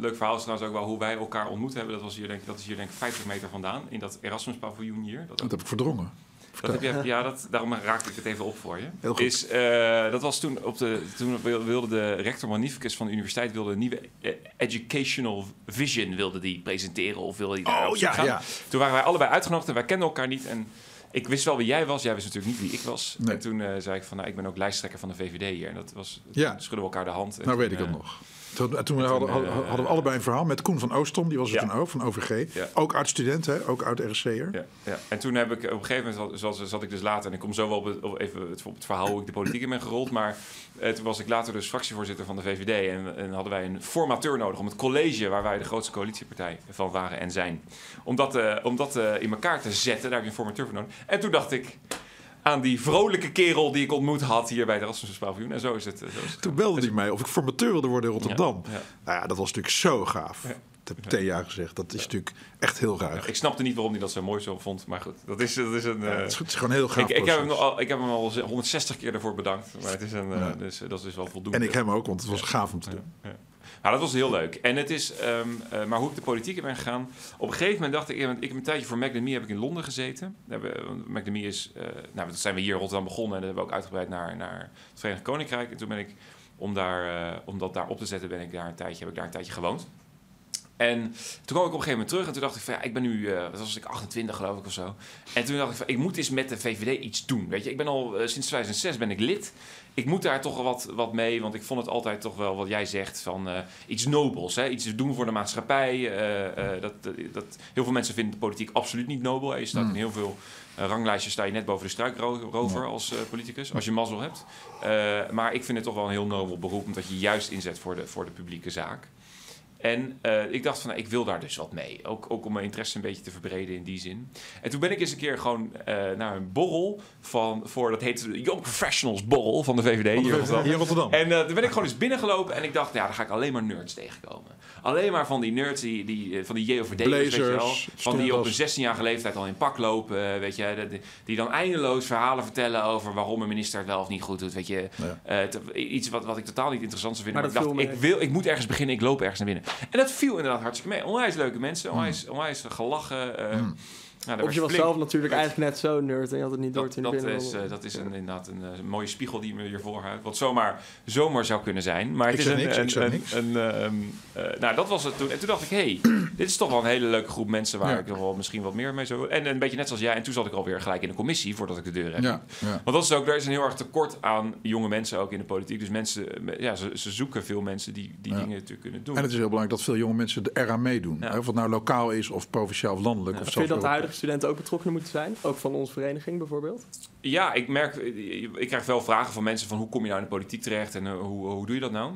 Leuk 0.00 0.16
verhaal 0.16 0.36
is 0.36 0.42
trouwens 0.42 0.68
ook 0.70 0.74
wel 0.76 0.84
hoe 0.88 0.98
wij 0.98 1.16
elkaar 1.16 1.48
ontmoet 1.48 1.74
hebben. 1.74 1.92
Dat, 1.92 2.02
was 2.02 2.16
hier, 2.16 2.28
denk, 2.28 2.40
ik- 2.40 2.46
dat 2.46 2.58
is 2.58 2.66
hier 2.66 2.76
denk 2.76 2.88
ik 2.88 2.94
50 2.96 3.24
meter 3.26 3.48
vandaan, 3.48 3.82
in 3.88 3.98
dat 3.98 4.18
Erasmus-paviljoen 4.20 5.02
hier. 5.02 5.24
Dat, 5.28 5.38
Dat 5.38 5.50
heb 5.50 5.60
ik 5.60 5.66
verdrongen. 5.66 6.10
dat 6.60 6.70
heb 6.70 6.82
je, 6.82 7.00
ja, 7.04 7.22
dat, 7.22 7.46
daarom 7.50 7.74
raakte 7.74 8.10
ik 8.10 8.16
het 8.16 8.24
even 8.24 8.44
op 8.44 8.58
voor 8.58 8.78
je. 8.78 8.86
Heel 9.00 9.10
goed. 9.10 9.20
Is, 9.20 9.46
eh, 9.46 10.10
dat 10.10 10.22
was 10.22 10.40
toen, 10.40 10.58
op 10.64 10.78
de, 10.78 11.02
toen 11.16 11.42
wilde 11.42 11.88
de 11.88 12.12
rector 12.14 12.48
magnificus 12.48 12.96
van 12.96 13.06
de 13.06 13.12
universiteit 13.12 13.52
wilde 13.52 13.72
een 13.72 13.78
nieuwe 13.78 14.00
eh, 14.20 14.32
educational 14.56 15.44
vision 15.66 16.16
wilde 16.16 16.38
die 16.38 16.60
presenteren 16.60 17.20
of 17.20 17.36
wilde 17.36 17.54
die 17.54 17.64
daar 17.64 17.88
Oh 17.88 17.96
ja, 17.96 18.12
gaan. 18.12 18.24
ja. 18.24 18.40
Toen 18.68 18.80
waren 18.80 18.94
wij 18.94 19.02
allebei 19.04 19.30
uitgenodigd 19.30 19.68
en 19.68 19.74
wij 19.74 19.84
kenden 19.84 20.06
elkaar 20.08 20.28
niet. 20.28 20.46
En 20.46 20.66
ik 21.10 21.28
wist 21.28 21.44
wel 21.44 21.56
wie 21.56 21.66
jij 21.66 21.86
was. 21.86 22.02
Jij 22.02 22.14
wist 22.14 22.26
natuurlijk 22.26 22.60
niet 22.60 22.70
wie 22.70 22.78
ik 22.78 22.84
was. 22.84 23.16
Nee. 23.18 23.34
En 23.34 23.40
toen 23.40 23.60
eh, 23.60 23.68
zei 23.78 23.96
ik 23.96 24.04
van, 24.04 24.16
nou, 24.16 24.28
ik 24.28 24.36
ben 24.36 24.46
ook 24.46 24.56
lijsttrekker 24.56 24.98
van 24.98 25.08
de 25.08 25.14
VVD 25.14 25.54
hier. 25.54 25.68
En 25.68 25.74
dat 25.74 25.92
was, 25.92 26.22
Ja. 26.30 26.50
schudden 26.58 26.78
we 26.78 26.84
elkaar 26.84 27.04
de 27.04 27.10
hand. 27.10 27.38
En 27.38 27.44
Nou 27.44 27.50
toen, 27.58 27.68
weet 27.68 27.72
ik 27.72 27.78
dat 27.78 27.90
nog. 27.90 28.20
Toen, 28.54 28.84
toen 28.84 29.04
hadden, 29.04 29.28
hadden, 29.28 29.50
eh, 29.50 29.56
hadden 29.66 29.84
we 29.84 29.90
allebei 29.92 30.16
een 30.16 30.22
verhaal 30.22 30.44
met 30.44 30.62
Koen 30.62 30.78
van 30.78 30.92
Oostom, 30.92 31.28
die 31.28 31.38
was 31.38 31.48
er 31.48 31.54
Ja. 31.54 31.60
toen 31.60 31.70
ook, 31.72 31.88
van 31.88 32.02
OVG. 32.02 32.54
Ja. 32.54 32.68
Ook 32.74 32.94
oud-student, 32.94 33.46
hè? 33.46 33.68
ook 33.68 33.82
oud-RC'er. 33.82 34.48
Ja, 34.52 34.64
ja. 34.82 34.98
En 35.08 35.18
toen 35.18 35.34
heb 35.34 35.52
ik 35.52 35.64
op 35.72 35.78
een 35.80 35.84
gegeven 35.84 36.14
moment, 36.14 36.40
zat, 36.40 36.60
zat 36.64 36.82
ik 36.82 36.90
dus 36.90 37.00
later, 37.00 37.26
en 37.28 37.32
ik 37.32 37.40
kom 37.40 37.52
zo 37.52 37.68
wel 37.68 37.78
op 37.78 37.84
het, 37.84 38.00
op 38.00 38.20
even 38.20 38.50
het, 38.50 38.62
op 38.64 38.74
het 38.74 38.84
verhaal 38.84 39.08
hoe 39.08 39.20
ik 39.20 39.26
de 39.26 39.32
politiek 39.32 39.62
in 39.62 39.68
ben 39.68 39.80
gerold, 39.82 40.10
maar 40.10 40.36
eh, 40.78 40.90
toen 40.90 41.04
was 41.04 41.18
ik 41.18 41.28
later 41.28 41.52
dus 41.52 41.68
fractievoorzitter 41.68 42.24
van 42.24 42.36
de 42.36 42.42
VVD 42.42 42.88
en, 42.90 43.16
en 43.16 43.32
hadden 43.32 43.52
wij 43.52 43.64
een 43.64 43.82
formateur 43.82 44.38
nodig 44.38 44.58
om 44.58 44.66
het 44.66 44.76
college 44.76 45.28
waar 45.28 45.42
wij 45.42 45.58
de 45.58 45.64
grootste 45.64 45.92
coalitiepartij 45.92 46.58
van 46.70 46.90
waren 46.90 47.20
en 47.20 47.30
zijn, 47.30 47.62
om 48.04 48.16
dat, 48.16 48.34
eh, 48.36 48.56
om 48.62 48.76
dat 48.76 48.96
eh, 48.96 49.22
in 49.22 49.30
elkaar 49.30 49.60
te 49.60 49.72
zetten, 49.72 50.02
daar 50.02 50.12
heb 50.12 50.22
je 50.22 50.28
een 50.28 50.34
formateur 50.34 50.64
voor 50.64 50.74
nodig. 50.74 50.90
En 51.06 51.20
toen 51.20 51.30
dacht 51.30 51.52
ik 51.52 51.78
aan 52.44 52.60
die 52.60 52.80
vrolijke 52.80 53.32
kerel 53.32 53.72
die 53.72 53.82
ik 53.82 53.92
ontmoet 53.92 54.20
had 54.20 54.48
hier 54.48 54.66
bij 54.66 54.78
de 54.78 54.84
Rasmus 54.84 55.18
Paviljoen 55.18 55.52
en 55.52 55.60
zo 55.60 55.74
is 55.74 55.84
het. 55.84 56.02
eh, 56.02 56.08
Zo 56.08 56.24
is 56.24 56.30
het 56.30 56.42
Toen 56.42 56.54
belde 56.54 56.80
hij 56.80 56.90
mij 56.90 57.10
of 57.10 57.20
ik 57.20 57.26
formateur 57.26 57.72
wilde 57.72 57.86
worden 57.86 58.10
in 58.10 58.16
Rotterdam. 58.16 58.62
Ja, 58.64 58.72
ja. 58.72 58.82
Nou 59.04 59.20
ja, 59.20 59.26
dat 59.26 59.36
was 59.36 59.46
natuurlijk 59.46 59.74
zo 59.74 60.04
gaaf. 60.04 60.42
Dat 60.42 60.96
heb 60.96 61.04
ik 61.04 61.10
Thea 61.10 61.42
gezegd. 61.42 61.76
Dat 61.76 61.92
is 61.94 62.02
natuurlijk 62.02 62.32
echt 62.58 62.78
heel 62.78 63.00
ruig. 63.00 63.28
Ik 63.28 63.34
snapte 63.34 63.62
niet 63.62 63.74
waarom 63.74 63.92
hij 63.92 64.00
dat 64.00 64.12
zo 64.12 64.22
mooi 64.22 64.40
zo 64.42 64.58
vond, 64.58 64.86
maar 64.86 65.00
goed, 65.00 65.14
dat 65.26 65.40
is, 65.40 65.54
dat 65.54 65.72
is 65.72 65.84
een... 65.84 66.02
Eh, 66.04 66.16
het, 66.16 66.40
is, 66.46 66.54
gewoon 66.54 66.74
heel 66.74 66.88
gaaf 66.88 67.08
ik, 67.10 67.16
ik, 67.16 67.24
heb 67.24 67.38
hem 67.38 67.50
al, 67.50 67.80
ik 67.80 67.88
heb 67.88 67.98
hem 67.98 68.08
al 68.08 68.32
160 68.32 68.96
keer 68.96 69.14
ervoor 69.14 69.34
bedankt. 69.34 69.68
Maar 69.82 69.90
het 69.90 70.02
is 70.02 70.12
een, 70.12 70.32
eh, 70.32 70.46
dus, 70.58 70.82
dat 70.88 71.04
is 71.04 71.14
wel 71.14 71.26
voldoende. 71.26 71.58
En 71.58 71.64
ik 71.64 71.72
hem 71.72 71.90
ook, 71.90 72.06
want 72.06 72.20
het 72.20 72.30
was 72.30 72.40
gaaf 72.40 72.72
om 72.72 72.80
te 72.80 72.90
doen. 72.90 73.02
Nou, 73.82 73.94
dat 73.94 74.00
was 74.00 74.12
heel 74.12 74.30
leuk. 74.30 74.54
En 74.54 74.76
het 74.76 74.90
is, 74.90 75.16
ehm, 75.16 75.48
eh, 75.70 75.84
maar 75.84 75.98
hoe 75.98 76.08
ik 76.08 76.14
de 76.14 76.20
politiek 76.20 76.56
in 76.56 76.62
ben 76.62 76.76
gegaan. 76.76 77.10
Op 77.38 77.48
een 77.48 77.54
gegeven 77.54 77.74
moment 77.74 77.92
dacht 77.92 78.08
ik, 78.08 78.16
ik 78.16 78.48
heb 78.48 78.56
een 78.56 78.62
tijdje 78.62 78.86
voor 78.86 78.98
Macadamie 78.98 79.34
heb 79.34 79.42
ik 79.42 79.48
in 79.48 79.58
Londen 79.58 79.84
gezeten. 79.84 80.36
Macadamie 81.06 81.46
is, 81.46 81.70
eh, 81.74 81.82
nou, 82.12 82.28
dat 82.28 82.38
zijn 82.38 82.54
we 82.54 82.60
hier 82.60 82.72
in 82.72 82.78
Rotterdam 82.78 83.04
begonnen 83.04 83.34
en 83.34 83.40
dat 83.40 83.44
hebben 83.44 83.64
we 83.64 83.68
ook 83.70 83.74
uitgebreid 83.74 84.08
naar, 84.08 84.36
naar 84.36 84.70
het 84.90 85.00
Verenigd 85.00 85.22
Koninkrijk. 85.22 85.70
En 85.70 85.76
toen 85.76 85.88
ben 85.88 85.98
ik, 85.98 86.14
om, 86.56 86.74
daar, 86.74 87.32
eh, 87.32 87.38
om 87.44 87.58
dat 87.58 87.74
daar 87.74 87.88
op 87.88 87.98
te 87.98 88.06
zetten, 88.06 88.28
ben 88.28 88.40
ik 88.40 88.52
daar 88.52 88.66
een 88.66 88.74
tijdje, 88.74 88.98
heb 88.98 89.08
ik 89.08 89.14
daar 89.14 89.24
een 89.24 89.30
tijdje 89.30 89.52
gewoond. 89.52 89.88
En 90.76 91.00
toen 91.44 91.56
kwam 91.56 91.60
ik 91.60 91.72
op 91.72 91.78
een 91.78 91.82
gegeven 91.82 91.90
moment 91.92 92.08
terug 92.08 92.26
en 92.26 92.32
toen 92.32 92.42
dacht 92.42 92.56
ik 92.56 92.62
van 92.62 92.74
ja, 92.74 92.82
ik 92.82 92.92
ben 92.92 93.02
nu, 93.02 93.28
eh, 93.32 93.50
wat 93.50 93.58
was 93.58 93.76
ik, 93.76 93.84
28 93.84 94.36
geloof 94.36 94.58
ik 94.58 94.66
of 94.66 94.72
zo. 94.72 94.94
En 95.34 95.44
toen 95.44 95.56
dacht 95.56 95.70
ik 95.70 95.76
van, 95.76 95.86
ik 95.88 95.98
moet 95.98 96.16
eens 96.16 96.30
met 96.30 96.48
de 96.48 96.58
VVD 96.58 97.00
iets 97.02 97.26
doen. 97.26 97.48
Weet 97.48 97.64
je, 97.64 97.70
ik 97.70 97.76
ben 97.76 97.86
al 97.86 98.18
eh, 98.18 98.26
sinds 98.26 98.46
2006 98.46 98.96
ben 98.98 99.10
ik 99.10 99.20
lid. 99.20 99.52
Ik 99.94 100.04
moet 100.06 100.22
daar 100.22 100.40
toch 100.40 100.62
wat, 100.62 100.88
wat 100.94 101.12
mee, 101.12 101.40
want 101.40 101.54
ik 101.54 101.62
vond 101.62 101.80
het 101.80 101.88
altijd 101.88 102.20
toch 102.20 102.36
wel 102.36 102.56
wat 102.56 102.68
jij 102.68 102.86
zegt 102.86 103.20
van 103.20 103.48
eh, 103.48 103.58
iets 103.86 104.06
nobels. 104.06 104.54
Hè? 104.54 104.68
Iets 104.68 104.94
doen 104.94 105.14
voor 105.14 105.24
de 105.24 105.30
maatschappij. 105.30 106.10
dat, 106.80 106.92
dat, 107.32 107.44
heel 107.72 107.84
veel 107.84 107.92
mensen 107.92 108.14
vinden 108.14 108.32
de 108.32 108.38
politiek 108.38 108.70
absoluut 108.72 109.06
niet 109.06 109.22
nobel. 109.22 109.56
Je 109.56 109.66
staat 109.66 109.82
Mm. 109.84 109.88
in 109.90 109.96
heel 109.96 110.10
veel 110.12 110.36
ranglijstjes 110.76 111.32
sta 111.32 111.44
je 111.44 111.52
net 111.52 111.64
boven 111.64 111.86
de 111.86 111.92
struikrover 111.92 112.80
Ja. 112.82 112.86
als 112.86 113.12
eh, 113.12 113.18
politicus, 113.30 113.74
als 113.74 113.84
je 113.84 113.92
mazzel 113.92 114.20
hebt. 114.20 114.44
Maar 115.32 115.54
ik 115.54 115.64
vind 115.64 115.76
het 115.78 115.86
toch 115.86 115.94
wel 115.94 116.04
een 116.04 116.10
heel 116.10 116.26
nobel 116.26 116.58
beroep, 116.58 116.84
omdat 116.84 117.08
je 117.08 117.18
juist 117.18 117.50
inzet 117.50 117.78
voor 117.78 117.94
de, 117.94 118.06
voor 118.06 118.24
de 118.24 118.30
publieke 118.30 118.70
zaak. 118.70 119.08
En 119.78 120.18
eh, 120.20 120.52
ik 120.52 120.62
dacht 120.62 120.78
van, 120.78 120.90
nou, 120.90 121.02
ik 121.02 121.08
wil 121.08 121.24
daar 121.24 121.40
dus 121.40 121.56
wat 121.56 121.72
mee. 121.72 122.00
Ook, 122.04 122.26
ook 122.28 122.44
om 122.44 122.52
mijn 122.52 122.64
interesse 122.64 122.96
een 122.96 123.02
beetje 123.02 123.22
te 123.22 123.30
verbreden 123.30 123.74
in 123.74 123.82
die 123.82 123.98
zin. 123.98 124.30
En 124.62 124.70
toen 124.70 124.80
ben 124.80 124.90
ik 124.90 125.00
eens 125.00 125.10
een 125.10 125.18
keer 125.18 125.38
gewoon 125.38 125.76
eh, 125.84 125.94
naar 126.16 126.36
een 126.36 126.52
borrel 126.52 127.00
van, 127.20 127.62
voor, 127.64 127.90
dat 127.90 128.00
heet 128.00 128.24
de 128.24 128.40
Young 128.40 128.60
Professionals 128.60 129.24
Borrel 129.24 129.62
van 129.62 129.76
de 129.76 129.82
VVD. 129.82 130.20
hier 130.20 130.32
in 130.32 130.38
Rotterdam. 130.38 130.62
Hier 130.62 130.72
in 130.72 130.78
Rotterdam. 130.78 131.12
En 131.12 131.32
eh, 131.32 131.44
toen 131.44 131.54
ben 131.54 131.64
ik 131.64 131.68
gewoon 131.68 131.84
eens 131.84 131.98
binnengelopen 131.98 132.54
en 132.54 132.62
ik 132.62 132.72
dacht, 132.72 132.94
ja, 132.94 133.04
daar 133.04 133.14
ga 133.14 133.22
ik 133.22 133.30
alleen 133.30 133.52
maar 133.52 133.62
nerds 133.62 133.94
tegenkomen. 133.94 134.52
Alleen 134.82 135.12
maar 135.12 135.26
van 135.26 135.40
die 135.40 135.52
nerds, 135.52 135.80
die, 135.80 136.04
die, 136.04 136.44
van 136.44 136.54
die 136.54 136.74
JOVD'ers, 136.74 137.10
weet 137.10 137.34
je 137.34 137.42
wel. 137.42 137.56
Blazers, 137.56 137.88
Van 137.94 138.16
die 138.16 138.36
op 138.36 138.44
een 138.44 138.52
stropdas. 138.52 138.76
16-jarige 138.76 139.02
leeftijd 139.02 139.36
al 139.36 139.46
in 139.46 139.56
pak 139.56 139.78
lopen, 139.78 140.40
weet 140.40 140.56
je. 140.56 140.86
Die, 140.90 141.00
die 141.24 141.36
dan 141.36 141.50
eindeloos 141.50 142.06
verhalen 142.06 142.44
vertellen 142.44 142.84
over 142.84 143.14
waarom 143.14 143.42
een 143.42 143.48
minister 143.48 143.78
het 143.78 143.88
wel 143.88 144.00
of 144.00 144.08
niet 144.08 144.22
goed 144.22 144.38
doet, 144.38 144.52
weet 144.52 144.66
je. 144.66 144.88
Ja. 144.96 145.48
Eh, 145.72 145.90
iets 145.92 146.08
wat, 146.08 146.24
wat 146.24 146.36
ik 146.36 146.44
totaal 146.44 146.70
niet 146.70 146.80
interessant 146.80 147.16
zou 147.16 147.28
vinden. 147.28 147.42
Maar 147.42 147.62
ik 147.62 147.76
dacht, 147.76 147.90
ik, 147.90 148.00
wil, 148.00 148.20
ik 148.20 148.30
moet 148.30 148.46
ergens 148.46 148.66
beginnen, 148.66 148.94
ik 148.94 149.00
loop 149.00 149.20
ergens 149.20 149.38
naar 149.38 149.48
binnen. 149.48 149.64
En 149.90 149.98
dat 149.98 150.12
viel 150.12 150.36
inderdaad 150.36 150.60
hartstikke 150.62 150.96
mee. 150.96 151.06
Onwijs 151.06 151.34
leuke 151.34 151.58
mensen, 151.58 151.90
Hmm. 151.90 151.98
onwijs, 151.98 152.28
onwijs 152.28 152.64
gelachen. 152.68 153.38
eh, 153.50 153.56
Mm. 153.60 153.74
Nou, 154.26 154.42
Of 154.42 154.54
je 154.54 154.60
was 154.60 154.70
flink- 154.70 154.84
zelf 154.84 154.96
natuurlijk 154.96 155.32
eigenlijk 155.32 155.70
net 155.70 155.78
zo 155.78 156.00
nerd 156.00 156.30
en 156.30 156.36
je 156.36 156.42
had 156.42 156.50
het 156.52 156.60
niet 156.60 156.74
door 156.74 156.82
dat, 156.84 156.92
toen 156.92 157.02
dat, 157.02 157.12
binnen 157.12 157.34
is, 157.34 157.52
eh, 157.52 157.60
dat 157.68 157.84
is 157.84 157.94
een, 157.94 158.04
inderdaad 158.04 158.48
een, 158.48 158.62
eh, 158.62 158.68
mooie 158.88 159.06
spiegel 159.06 159.40
die 159.40 159.54
me 159.54 159.62
hier 159.68 159.80
voorhoudt. 159.80 160.22
Wat 160.22 160.36
zomaar, 160.36 160.80
zomaar 161.04 161.44
zou 161.44 161.62
kunnen 161.62 161.82
zijn. 161.82 162.16
Maar 162.16 162.26
het 162.30 162.34
Ik 162.34 162.40
is 162.40 162.46
zeg 162.46 162.54
een, 162.58 162.64
niks, 162.64 162.76
een, 162.76 162.82
ik 162.84 162.90
zeg 162.90 163.04
een- 163.04 163.10
niks. 163.10 163.32
een, 163.32 163.56
ehm, 163.56 163.94
eh, 164.52 164.60
nou, 164.60 164.74
dat 164.74 164.88
was 164.88 165.04
het 165.04 165.16
toen. 165.18 165.30
En 165.30 165.38
toen 165.38 165.48
dacht 165.48 165.62
ik, 165.62 165.68
hé, 165.68 165.76
hey, 165.76 166.00
dit 166.36 166.48
is 166.48 166.56
toch 166.56 166.68
wel 166.70 166.78
een 166.78 166.86
hele 166.86 167.06
leuke 167.06 167.28
groep 167.30 167.48
mensen 167.48 167.78
waar 167.78 167.90
Ja. 167.92 167.98
ik 167.98 168.06
nog 168.06 168.18
wel 168.18 168.34
misschien 168.34 168.62
wat 168.62 168.74
meer 168.74 168.94
mee 168.94 169.04
zou... 169.04 169.28
En 169.28 169.46
een 169.46 169.58
beetje 169.58 169.76
net 169.76 169.86
zoals 169.86 170.02
jij. 170.02 170.14
En 170.14 170.22
toen 170.22 170.32
zat 170.32 170.46
ik 170.46 170.52
alweer 170.52 170.80
gelijk 170.80 171.02
in 171.02 171.08
de 171.08 171.14
commissie 171.14 171.56
voordat 171.56 171.76
ik 171.78 171.84
de 171.84 171.90
deur 171.90 172.12
heb. 172.14 172.22
Ja, 172.22 172.42
ja. 172.58 172.80
Want 172.84 172.96
dat 172.96 173.02
is 173.04 173.12
ook, 173.12 173.28
er 173.28 173.36
is 173.36 173.44
een 173.46 173.52
heel 173.52 173.62
erg 173.64 173.74
tekort 173.74 174.16
aan 174.20 174.54
jonge 174.62 174.88
mensen 174.88 175.18
ook 175.18 175.32
in 175.32 175.38
de 175.38 175.44
politiek. 175.44 175.78
Dus 175.78 175.88
mensen, 175.88 176.48
eh, 176.48 176.58
ja, 176.60 176.74
ze, 176.74 176.90
ze 176.94 177.10
zoeken 177.10 177.44
veel 177.44 177.60
mensen 177.60 177.92
die 177.92 178.14
die 178.20 178.32
Ja. 178.32 178.38
dingen 178.38 178.54
natuurlijk 178.54 178.80
kunnen 178.80 179.04
doen. 179.04 179.16
En 179.16 179.22
het 179.22 179.30
is 179.30 179.36
heel 179.38 179.48
belangrijk 179.48 179.76
dat 179.76 179.82
veel 179.86 179.96
jonge 179.96 180.14
mensen 180.14 180.42
er 180.44 180.62
eraan 180.64 180.82
meedoen. 180.82 181.16
Hè, 181.20 181.38
Of 181.38 181.46
het 181.46 181.54
nou 181.54 181.68
lokaal 181.68 182.10
is 182.10 182.30
of 182.30 182.50
provinciaal 182.50 182.94
of 182.94 183.00
landelijk. 183.02 183.36
Ja. 183.36 183.42
Of 183.42 183.52
Vind 183.52 183.68
je 183.68 183.74
dat 183.74 183.82
de 183.82 183.88
zelfs 184.00 184.13
studenten 184.14 184.48
ook 184.48 184.56
betrokken 184.56 184.92
moeten 184.92 185.10
zijn? 185.10 185.36
Ook 185.42 185.56
van 185.56 185.74
onze 185.74 185.92
vereniging 185.92 186.38
bijvoorbeeld? 186.38 186.84
Ja, 187.20 187.52
ik 187.52 187.68
merk, 187.68 187.96
ik 188.54 188.68
krijg 188.68 188.86
wel 188.86 189.00
vragen 189.00 189.32
van 189.32 189.42
mensen 189.42 189.68
van 189.68 189.78
hoe 189.78 189.88
kom 189.88 190.02
je 190.02 190.08
nou 190.08 190.18
in 190.18 190.26
de 190.26 190.34
politiek 190.34 190.62
terecht 190.62 190.94
en 190.94 191.06
eh, 191.06 191.18
hoe, 191.18 191.46
hoe 191.50 191.66
doe 191.66 191.74
je 191.74 191.80
dat 191.80 191.92
nou? 191.92 192.12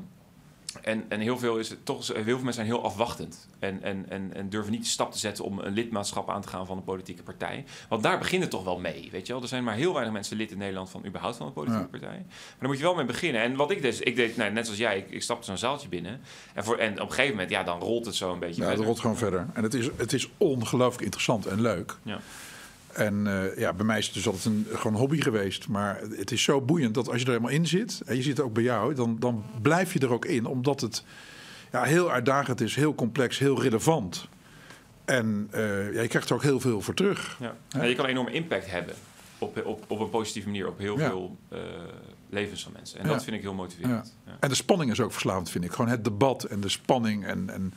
En, 0.83 1.05
en 1.09 1.21
heel 1.21 1.39
veel 1.39 1.57
is 1.59 1.69
het 1.69 1.85
toch, 1.85 2.07
heel 2.07 2.23
veel 2.25 2.35
mensen 2.35 2.53
zijn 2.53 2.67
heel 2.67 2.85
afwachtend 2.85 3.49
en, 3.59 3.83
en, 3.83 4.05
en, 4.09 4.35
en 4.35 4.49
durven 4.49 4.73
niet 4.73 4.83
de 4.83 4.89
stap 4.89 5.13
te 5.13 5.19
zetten 5.19 5.45
om 5.45 5.59
een 5.59 5.73
lidmaatschap 5.73 6.31
aan 6.31 6.41
te 6.43 6.49
gaan 6.49 6.67
van 6.67 6.77
een 6.77 6.85
politieke 6.85 7.23
partij. 7.23 7.65
Want 7.89 8.03
daar 8.03 8.19
begint 8.19 8.43
het 8.43 8.51
toch 8.51 8.65
wel 8.65 8.79
mee, 8.79 9.09
weet 9.13 9.27
je 9.27 9.33
wel? 9.33 9.43
Er 9.43 9.49
zijn 9.49 9.65
maar 9.65 9.75
heel 9.75 9.93
weinig 9.93 10.13
mensen 10.13 10.37
lid 10.37 10.51
in 10.51 10.59
Nederland 10.59 10.91
van 10.91 11.07
überhaupt 11.07 11.37
van 11.37 11.47
een 11.47 11.53
politieke 11.53 11.83
Ja. 11.83 11.89
partij. 11.91 12.19
Maar 12.19 12.57
daar 12.59 12.69
moet 12.69 12.79
je 12.79 12.83
wel 12.85 12.95
mee 12.95 13.05
beginnen. 13.05 13.43
En 13.43 13.57
wat 13.57 13.71
ik 13.71 13.83
dus, 13.83 14.01
ik 14.01 14.17
deed, 14.17 14.37
nou, 14.37 14.53
net 14.53 14.65
zoals 14.65 14.81
jij, 14.81 14.99
ik, 14.99 15.11
ik 15.11 15.23
stapte 15.23 15.47
zo'n 15.47 15.59
zaaltje 15.59 15.89
binnen 15.89 16.21
en, 16.55 16.65
voor, 16.65 16.77
en 16.77 16.93
op 16.93 16.99
een 16.99 17.09
gegeven 17.09 17.31
moment, 17.31 17.51
ja, 17.51 17.63
dan 17.63 17.81
rolt 17.81 18.07
het 18.07 18.15
zo 18.15 18.33
een 18.33 18.39
beetje. 18.39 18.63
Ja, 18.63 18.69
het 18.71 18.79
rolt 18.81 19.01
gewoon 19.01 19.17
verder. 19.17 19.47
En 19.53 19.63
het 19.63 19.75
is, 19.75 19.89
het 19.97 20.13
is 20.13 20.29
ongelooflijk 20.37 21.03
interessant 21.05 21.47
en 21.47 21.61
leuk. 21.61 21.97
Ja. 22.03 22.19
En 22.93 23.27
eh, 23.27 23.59
ja, 23.59 23.73
bij 23.73 23.87
mij 23.87 23.99
is 23.99 24.05
het 24.05 24.15
dus 24.15 24.27
altijd 24.27 24.45
een 24.45 24.67
gewoon 24.75 24.97
hobby 24.97 25.21
geweest. 25.21 25.69
Maar 25.69 26.01
het 26.17 26.31
is 26.31 26.43
zo 26.43 26.61
boeiend 26.61 26.95
dat 26.95 27.09
als 27.09 27.17
je 27.19 27.25
er 27.25 27.31
helemaal 27.31 27.51
in 27.53 27.67
zit, 27.67 28.03
en 28.07 28.17
je 28.17 28.23
zit 28.23 28.41
ook 28.41 28.53
bij 28.53 28.63
jou, 28.63 28.95
dan, 28.95 29.17
dan 29.19 29.45
blijf 29.63 29.93
je 29.93 29.99
er 29.99 30.13
ook 30.13 30.25
in. 30.25 30.47
Omdat 30.47 30.81
het 30.81 31.05
ja, 31.73 31.83
heel 31.83 32.11
uitdagend 32.11 32.61
is, 32.61 32.75
heel 32.75 32.95
complex, 32.95 33.39
heel 33.39 33.63
relevant. 33.63 34.29
En 35.05 35.49
eh, 35.51 35.93
ja, 35.95 36.01
je 36.03 36.09
krijgt 36.09 36.29
er 36.29 36.35
ook 36.35 36.43
heel 36.43 36.61
veel 36.61 36.81
voor 36.81 36.95
terug. 36.95 37.37
Ja. 37.41 37.55
Ja, 37.69 37.83
je 37.85 37.95
kan 37.95 38.05
een 38.05 38.11
enorme 38.11 38.33
impact 38.33 38.71
hebben 38.71 38.95
op, 39.39 39.67
op, 39.67 39.85
op 39.87 40.01
een 40.01 40.11
positieve 40.11 40.49
manier 40.49 40.69
op 40.69 40.79
heel 40.79 40.99
Ja. 40.99 41.09
veel 41.09 41.37
eh, 41.49 41.59
levens 42.31 42.63
van 42.63 42.73
mensen. 42.73 43.01
En 43.01 43.09
dat 43.09 43.25
vind 43.25 43.37
ik 43.37 43.43
heel 43.43 43.55
motiverend. 43.55 44.17
Ja. 44.27 44.37
En 44.41 44.49
de 44.49 44.55
spanning 44.55 44.91
is 44.91 45.01
ook 45.01 45.13
verslavend, 45.13 45.51
vind 45.51 45.65
ik. 45.65 45.73
Gewoon 45.73 45.91
het 45.91 46.05
debat 46.05 46.45
en 46.45 46.61
de 46.61 46.69
spanning 46.69 47.27
en, 47.27 47.51
en 47.51 47.73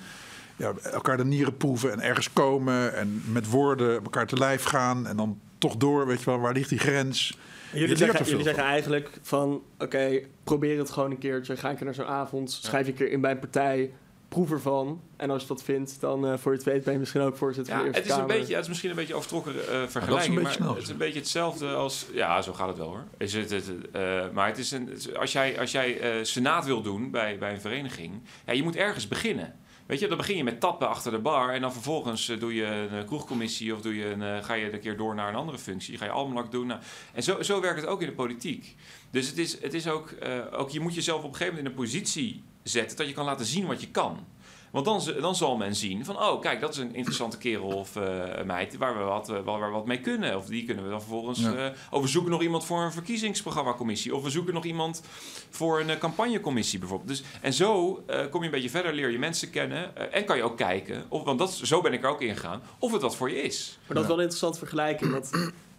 ja, 0.61 0.73
elkaar 0.83 1.17
de 1.17 1.25
nieren 1.25 1.57
proeven 1.57 1.91
en 1.91 1.99
ergens 1.99 2.33
komen 2.33 2.95
en 2.95 3.23
met 3.31 3.49
woorden 3.49 4.03
elkaar 4.03 4.27
te 4.27 4.37
lijf 4.37 4.63
gaan 4.63 5.07
en 5.07 5.17
dan 5.17 5.39
toch 5.57 5.75
door, 5.75 6.07
weet 6.07 6.19
je 6.19 6.25
wel, 6.25 6.39
waar 6.39 6.53
ligt 6.53 6.69
die 6.69 6.79
grens? 6.79 7.37
Je 7.73 7.79
Jullie, 7.79 7.97
zeggen, 7.97 8.25
jullie 8.25 8.43
zeggen 8.43 8.63
eigenlijk 8.63 9.09
van... 9.21 9.61
Oké, 9.79 10.21
probeer 10.43 10.77
het 10.77 10.89
gewoon 10.89 11.11
een 11.11 11.17
keertje. 11.17 11.57
Ga 11.57 11.69
een 11.69 11.75
keer 11.75 11.85
naar 11.85 11.93
zo'n 11.93 12.05
avond. 12.05 12.51
Schrijf 12.51 12.85
je 12.85 12.91
een 12.91 12.97
keer 12.97 13.11
in 13.11 13.21
bij 13.21 13.31
een 13.31 13.39
partij. 13.39 13.91
Proef 14.27 14.51
ervan. 14.51 15.01
En 15.15 15.29
als 15.29 15.41
je 15.41 15.47
dat 15.47 15.63
vindt, 15.63 15.99
dan 15.99 16.27
eh, 16.27 16.37
voor 16.37 16.51
je 16.51 16.57
het 16.57 16.67
weet 16.67 16.83
ben 16.83 16.93
je 16.93 16.99
misschien 16.99 17.21
ook 17.21 17.37
voorzitter 17.37 17.73
Ja, 17.73 17.79
van 17.79 17.91
de 17.91 17.97
het 17.97 18.07
is, 18.07 18.15
een 18.15 18.27
beetje, 18.27 18.53
het 18.53 18.63
is 18.63 18.67
misschien 18.67 18.89
een 18.89 18.95
beetje 18.95 19.13
overtrokken 19.13 19.53
eh, 19.53 19.87
vergelijking, 19.87 20.41
maar 20.41 20.51
snel, 20.51 20.73
het 20.73 20.83
is 20.83 20.89
een 20.89 20.97
beetje 20.97 21.19
hetzelfde 21.19 21.67
als... 21.67 22.05
Ja, 22.13 22.41
zo 22.41 22.53
gaat 22.53 22.67
het 22.67 22.77
wel 22.77 22.87
hoor. 22.87 23.03
Is 23.17 23.33
het, 23.33 23.49
het, 23.49 23.71
eh, 23.91 24.29
maar 24.33 24.47
het 24.47 24.57
is 24.57 24.71
een, 24.71 24.89
als 25.19 25.31
jij, 25.31 25.59
als 25.59 25.71
jij 25.71 25.99
eh, 25.99 26.23
senaat 26.23 26.65
wil 26.65 26.81
doen 26.81 27.11
bij, 27.11 27.37
bij 27.37 27.53
een 27.53 27.61
vereniging, 27.61 28.21
ja, 28.45 28.53
je 28.53 28.63
moet 28.63 28.75
ergens 28.75 29.07
beginnen. 29.07 29.55
Weet 29.91 29.99
je, 29.99 30.07
dan 30.07 30.17
begin 30.17 30.37
je 30.37 30.43
met 30.43 30.59
tappen 30.59 30.89
achter 30.89 31.11
de 31.11 31.19
bar 31.19 31.53
en 31.53 31.61
dan 31.61 31.73
vervolgens 31.73 32.29
eh, 32.29 32.39
doe 32.39 32.53
je 32.53 32.65
een 32.65 32.89
eh, 32.89 33.05
kroegcommissie 33.05 33.73
of 33.73 33.81
doe 33.81 33.95
je 33.95 34.05
een, 34.05 34.21
eh, 34.21 34.43
ga 34.43 34.53
je 34.53 34.73
een 34.73 34.79
keer 34.79 34.97
door 34.97 35.15
naar 35.15 35.29
een 35.29 35.35
andere 35.35 35.57
functie. 35.57 35.97
Ga 35.97 36.05
je 36.05 36.11
almanak 36.11 36.51
doen. 36.51 36.67
Nou, 36.67 36.79
en 37.13 37.23
zo, 37.23 37.41
zo 37.41 37.61
werkt 37.61 37.81
het 37.81 37.89
ook 37.89 38.01
in 38.01 38.07
de 38.07 38.13
politiek. 38.13 38.75
Dus 39.09 39.27
het 39.27 39.37
is, 39.37 39.61
het 39.61 39.73
is 39.73 39.87
ook, 39.87 40.15
ook, 40.51 40.69
je 40.69 40.79
moet 40.79 40.95
jezelf 40.95 41.23
op 41.23 41.29
een 41.29 41.35
gegeven 41.35 41.53
moment 41.53 41.73
in 41.73 41.79
een 41.79 41.85
positie 41.85 42.43
zetten 42.63 42.97
dat 42.97 43.07
je 43.07 43.13
kan 43.13 43.25
laten 43.25 43.45
zien 43.45 43.67
wat 43.67 43.81
je 43.81 43.87
kan. 43.87 44.25
Want 44.71 44.85
dan, 44.85 45.01
dan 45.21 45.35
zal 45.35 45.57
men 45.57 45.75
zien 45.75 46.05
van, 46.05 46.17
oh 46.17 46.41
kijk, 46.41 46.59
dat 46.61 46.69
is 46.69 46.77
een 46.77 46.95
interessante 46.95 47.37
kerel 47.37 47.67
of 47.67 47.95
eh, 47.95 48.43
meid 48.45 48.77
waar 48.77 48.97
we, 48.97 49.03
wat, 49.03 49.29
eh, 49.29 49.39
waar 49.43 49.59
we 49.59 49.67
wat 49.67 49.85
mee 49.85 49.99
kunnen. 49.99 50.37
Of 50.37 50.45
die 50.45 50.65
kunnen 50.65 50.83
we 50.83 50.89
dan 50.89 50.99
vervolgens... 51.01 51.39
Ja. 51.39 51.53
eh, 51.53 51.75
oh, 51.91 52.01
we 52.01 52.07
zoeken 52.07 52.31
nog 52.31 52.41
iemand 52.41 52.65
voor 52.65 52.81
een 52.81 52.91
verkiezingsprogrammacommissie. 52.91 54.15
Of 54.15 54.23
we 54.23 54.29
zoeken 54.29 54.53
nog 54.53 54.63
iemand 54.65 55.01
voor 55.49 55.79
een 55.79 55.89
eh, 55.89 55.97
campagnecommissie 55.97 56.79
bijvoorbeeld. 56.79 57.09
Dus, 57.09 57.23
en 57.41 57.53
zo 57.53 58.03
eh, 58.07 58.29
kom 58.29 58.39
je 58.39 58.45
een 58.45 58.51
beetje 58.51 58.69
verder, 58.69 58.93
leer 58.93 59.09
je 59.09 59.19
mensen 59.19 59.49
kennen. 59.49 60.11
en 60.11 60.25
kan 60.25 60.37
je 60.37 60.43
ook 60.43 60.57
kijken, 60.57 61.05
of, 61.09 61.23
want 61.23 61.39
dat, 61.39 61.51
zo 61.51 61.81
ben 61.81 61.93
ik 61.93 62.03
er 62.03 62.09
ook 62.09 62.21
ingegaan, 62.21 62.61
of 62.79 62.91
het 62.91 63.01
wat 63.01 63.15
voor 63.15 63.29
je 63.29 63.41
is. 63.41 63.77
Maar 63.87 63.93
dat 63.95 63.97
is 64.03 64.07
wel 64.09 64.17
een 64.17 64.21
interessante 64.23 64.59
vergelijking. 64.59 65.11
Want 65.11 65.29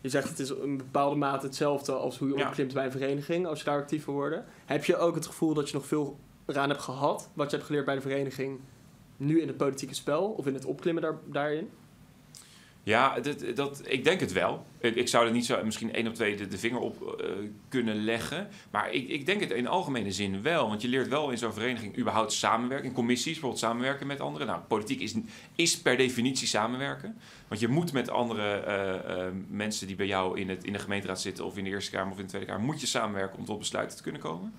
je 0.00 0.08
zegt 0.08 0.28
het 0.28 0.38
is 0.38 0.50
in 0.50 0.76
bepaalde 0.76 1.16
mate 1.16 1.46
hetzelfde 1.46 1.92
als 1.92 2.18
hoe 2.18 2.28
je 2.28 2.36
Ja. 2.36 2.46
opklimt 2.46 2.74
bij 2.74 2.84
een 2.84 2.90
vereniging. 2.92 3.46
Als 3.46 3.58
je 3.58 3.64
daar 3.64 3.80
actief 3.80 4.04
wil 4.04 4.14
worden. 4.14 4.44
Heb 4.64 4.84
je 4.84 4.96
ook 4.96 5.14
het 5.14 5.26
gevoel 5.26 5.54
dat 5.54 5.68
je 5.70 5.76
nog 5.76 5.86
veel 5.86 6.18
eraan 6.46 6.68
hebt 6.68 6.82
gehad. 6.82 7.28
Wat 7.34 7.46
je 7.50 7.56
hebt 7.56 7.66
geleerd 7.66 7.84
bij 7.84 7.94
de 7.94 8.00
vereniging. 8.00 8.60
Nu 9.22 9.40
in 9.40 9.46
het 9.46 9.56
politieke 9.56 9.94
spel. 9.94 10.24
Of 10.30 10.46
in 10.46 10.54
het 10.54 10.64
opklimmen 10.64 11.02
daar, 11.02 11.18
daarin. 11.24 11.68
Ja, 12.84 13.20
dat, 13.20 13.44
dat, 13.54 13.82
ik 13.86 14.04
denk 14.04 14.20
het 14.20 14.32
wel. 14.32 14.66
Ik, 14.78 15.08
zou 15.08 15.26
er 15.26 15.32
niet 15.32 15.46
zo 15.46 15.64
misschien 15.64 15.92
één 15.92 16.06
of 16.06 16.14
twee 16.14 16.36
de, 16.36 16.48
de 16.48 16.58
vinger 16.58 16.80
op 16.80 17.20
eh, 17.20 17.26
kunnen 17.68 18.04
leggen. 18.04 18.48
Maar 18.70 18.92
ik, 18.92 19.08
ik 19.08 19.26
denk 19.26 19.40
het 19.40 19.50
in 19.50 19.66
algemene 19.66 20.12
zin 20.12 20.42
wel. 20.42 20.68
Want 20.68 20.82
je 20.82 20.88
leert 20.88 21.08
wel 21.08 21.30
in 21.30 21.38
zo'n 21.38 21.52
vereniging 21.52 21.98
überhaupt 21.98 22.32
samenwerken. 22.32 22.88
In 22.88 22.94
commissies 22.94 23.32
bijvoorbeeld 23.32 23.60
samenwerken 23.60 24.06
met 24.06 24.20
anderen. 24.20 24.46
Nou, 24.46 24.60
politiek 24.60 25.00
is, 25.00 25.14
is 25.54 25.80
per 25.80 25.96
definitie 25.96 26.46
samenwerken. 26.46 27.16
Want 27.48 27.60
je 27.60 27.68
moet 27.68 27.92
met 27.92 28.10
andere 28.10 28.52
eh, 28.52 29.26
eh, 29.26 29.32
mensen 29.48 29.86
die 29.86 29.96
bij 29.96 30.06
jou 30.06 30.40
in, 30.40 30.48
het, 30.48 30.64
in 30.64 30.72
de 30.72 30.78
gemeenteraad 30.78 31.20
zitten... 31.20 31.44
of 31.44 31.56
in 31.56 31.64
de 31.64 31.70
Eerste 31.70 31.90
Kamer 31.90 32.12
of 32.12 32.18
in 32.18 32.24
de 32.24 32.28
Tweede 32.28 32.46
Kamer... 32.46 32.64
moet 32.64 32.80
je 32.80 32.86
samenwerken 32.86 33.38
om 33.38 33.44
tot 33.44 33.58
besluiten 33.58 33.96
te 33.96 34.02
kunnen 34.02 34.20
komen. 34.20 34.54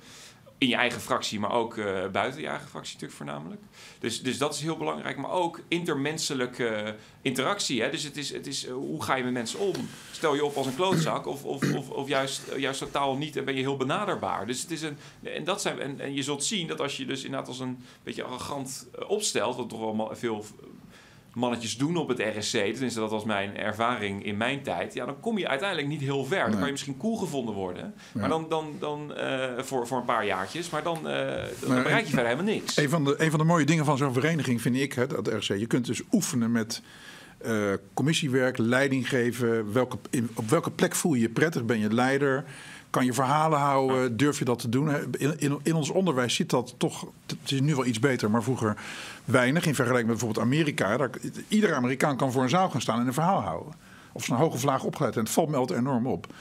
In 0.63 0.69
je 0.69 0.75
eigen 0.75 1.01
fractie, 1.01 1.39
maar 1.39 1.51
ook 1.51 1.77
eh, 1.77 2.07
buiten 2.07 2.41
je 2.41 2.47
eigen 2.47 2.67
fractie 2.67 2.93
natuurlijk 2.93 3.17
voornamelijk. 3.17 3.61
Dus, 3.99 4.21
dus 4.21 4.37
dat 4.37 4.53
is 4.53 4.61
heel 4.61 4.77
belangrijk. 4.77 5.17
Maar 5.17 5.31
ook 5.31 5.59
intermenselijke 5.67 6.95
interactie. 7.21 7.81
Hè? 7.81 7.89
Dus 7.89 8.03
het 8.03 8.17
is, 8.17 8.29
het 8.29 8.47
is 8.47 8.65
eh, 8.65 8.73
hoe 8.73 9.03
ga 9.03 9.15
je 9.15 9.23
met 9.23 9.33
mensen 9.33 9.59
om? 9.59 9.73
Stel 10.11 10.35
je 10.35 10.45
op 10.45 10.55
als 10.55 10.67
een 10.67 10.75
klootzak 10.75 11.25
of, 11.25 11.43
of, 11.43 11.73
of, 11.73 11.89
of 11.89 12.07
juist, 12.07 12.47
eh, 12.47 12.59
juist 12.59 12.79
totaal 12.79 13.17
niet 13.17 13.35
en 13.35 13.45
ben 13.45 13.55
je 13.55 13.61
heel 13.61 13.77
benaderbaar. 13.77 14.47
Dus 14.47 14.61
het 14.61 14.71
is 14.71 14.81
een, 14.81 14.97
en, 15.23 15.43
dat 15.43 15.61
zijn, 15.61 15.79
en, 15.79 15.99
en 15.99 16.13
je 16.13 16.23
zult 16.23 16.43
zien 16.43 16.67
dat 16.67 16.81
als 16.81 16.97
je 16.97 17.05
dus 17.05 17.23
inderdaad 17.23 17.47
als 17.47 17.59
een 17.59 17.83
beetje 18.03 18.23
arrogant 18.23 18.87
opstelt, 19.07 19.55
wat 19.55 19.69
toch 19.69 19.79
wel 19.79 20.09
veel 20.13 20.45
mannetjes 21.33 21.77
doen 21.77 21.97
op 21.97 22.07
het 22.07 22.19
RSC, 22.19 22.51
tenminste 22.57 22.99
dat 22.99 23.09
was 23.11 23.23
mijn 23.25 23.57
ervaring 23.57 24.25
in 24.25 24.37
mijn 24.37 24.61
tijd, 24.63 24.93
ja, 24.93 25.05
dan 25.05 25.19
kom 25.19 25.37
je 25.37 25.47
uiteindelijk 25.47 25.87
niet 25.89 26.01
heel 26.01 26.25
ver. 26.25 26.37
Dan 26.39 26.47
Nee. 26.49 26.55
kan 26.57 26.65
je 26.65 26.71
misschien 26.71 26.97
cool 26.97 27.17
gevonden 27.17 27.55
worden, 27.55 27.93
Ja. 28.13 28.19
maar 28.19 28.29
dan, 28.29 28.45
dan, 28.49 28.75
dan 28.79 29.15
eh, 29.15 29.49
voor, 29.57 29.87
voor 29.87 29.97
een 29.97 30.05
paar 30.05 30.25
jaartjes, 30.25 30.69
maar 30.69 30.83
dan, 30.83 31.07
eh, 31.09 31.25
dan 31.59 31.69
Maar- 31.69 31.83
bereik 31.83 32.03
je 32.05 32.13
verder 32.13 32.25
helemaal 32.31 32.53
niks. 32.53 32.77
Een 32.77 32.89
van, 32.89 33.03
de, 33.03 33.15
een 33.17 33.29
van 33.29 33.39
de 33.39 33.45
mooie 33.45 33.65
dingen 33.65 33.85
van 33.85 33.97
zo'n 33.97 34.13
vereniging 34.13 34.61
vind 34.61 34.75
ik, 34.75 34.93
hè, 34.93 35.07
dat 35.07 35.27
RC, 35.27 35.43
je 35.43 35.67
kunt 35.67 35.85
dus 35.85 36.01
oefenen 36.11 36.51
met 36.51 36.81
eh, 37.37 37.73
commissiewerk, 37.93 38.57
leiding 38.57 39.09
geven. 39.09 39.73
Welke, 39.73 39.97
in, 40.09 40.29
op 40.33 40.49
welke 40.49 40.71
plek 40.71 40.95
voel 40.95 41.13
je 41.13 41.21
je 41.21 41.29
prettig? 41.29 41.65
Ben 41.65 41.79
je 41.79 41.93
leider? 41.93 42.43
Kan 42.93 43.05
je 43.05 43.13
verhalen 43.13 43.59
houden? 43.59 44.17
Durf 44.17 44.39
je 44.39 44.45
dat 44.45 44.59
te 44.59 44.69
doen? 44.69 44.89
In, 45.17 45.59
in, 45.63 45.75
ons 45.75 45.89
onderwijs 45.89 46.35
zit 46.35 46.49
dat 46.49 46.75
toch, 46.77 47.05
het 47.25 47.51
is 47.51 47.61
nu 47.61 47.75
wel 47.75 47.85
iets 47.85 47.99
beter, 47.99 48.31
maar 48.31 48.43
vroeger 48.43 48.77
weinig. 49.25 49.65
In 49.65 49.75
vergelijking 49.75 50.09
met 50.09 50.19
bijvoorbeeld 50.19 50.45
Amerika. 50.45 50.97
Daar, 50.97 51.09
iedere 51.47 51.73
Amerikaan 51.73 52.17
kan 52.17 52.31
voor 52.31 52.43
een 52.43 52.49
zaal 52.49 52.69
gaan 52.69 52.81
staan 52.81 52.99
en 52.99 53.07
een 53.07 53.13
verhaal 53.13 53.41
houden. 53.41 53.73
Of 54.11 54.27
een 54.27 54.35
hoge 54.35 54.57
vlaag 54.57 54.83
opgeleid. 54.83 55.15
En 55.15 55.23
het 55.23 55.29
valt 55.29 55.49
me 55.49 55.55
altijd 55.55 55.79
enorm 55.79 56.07
op. 56.07 56.33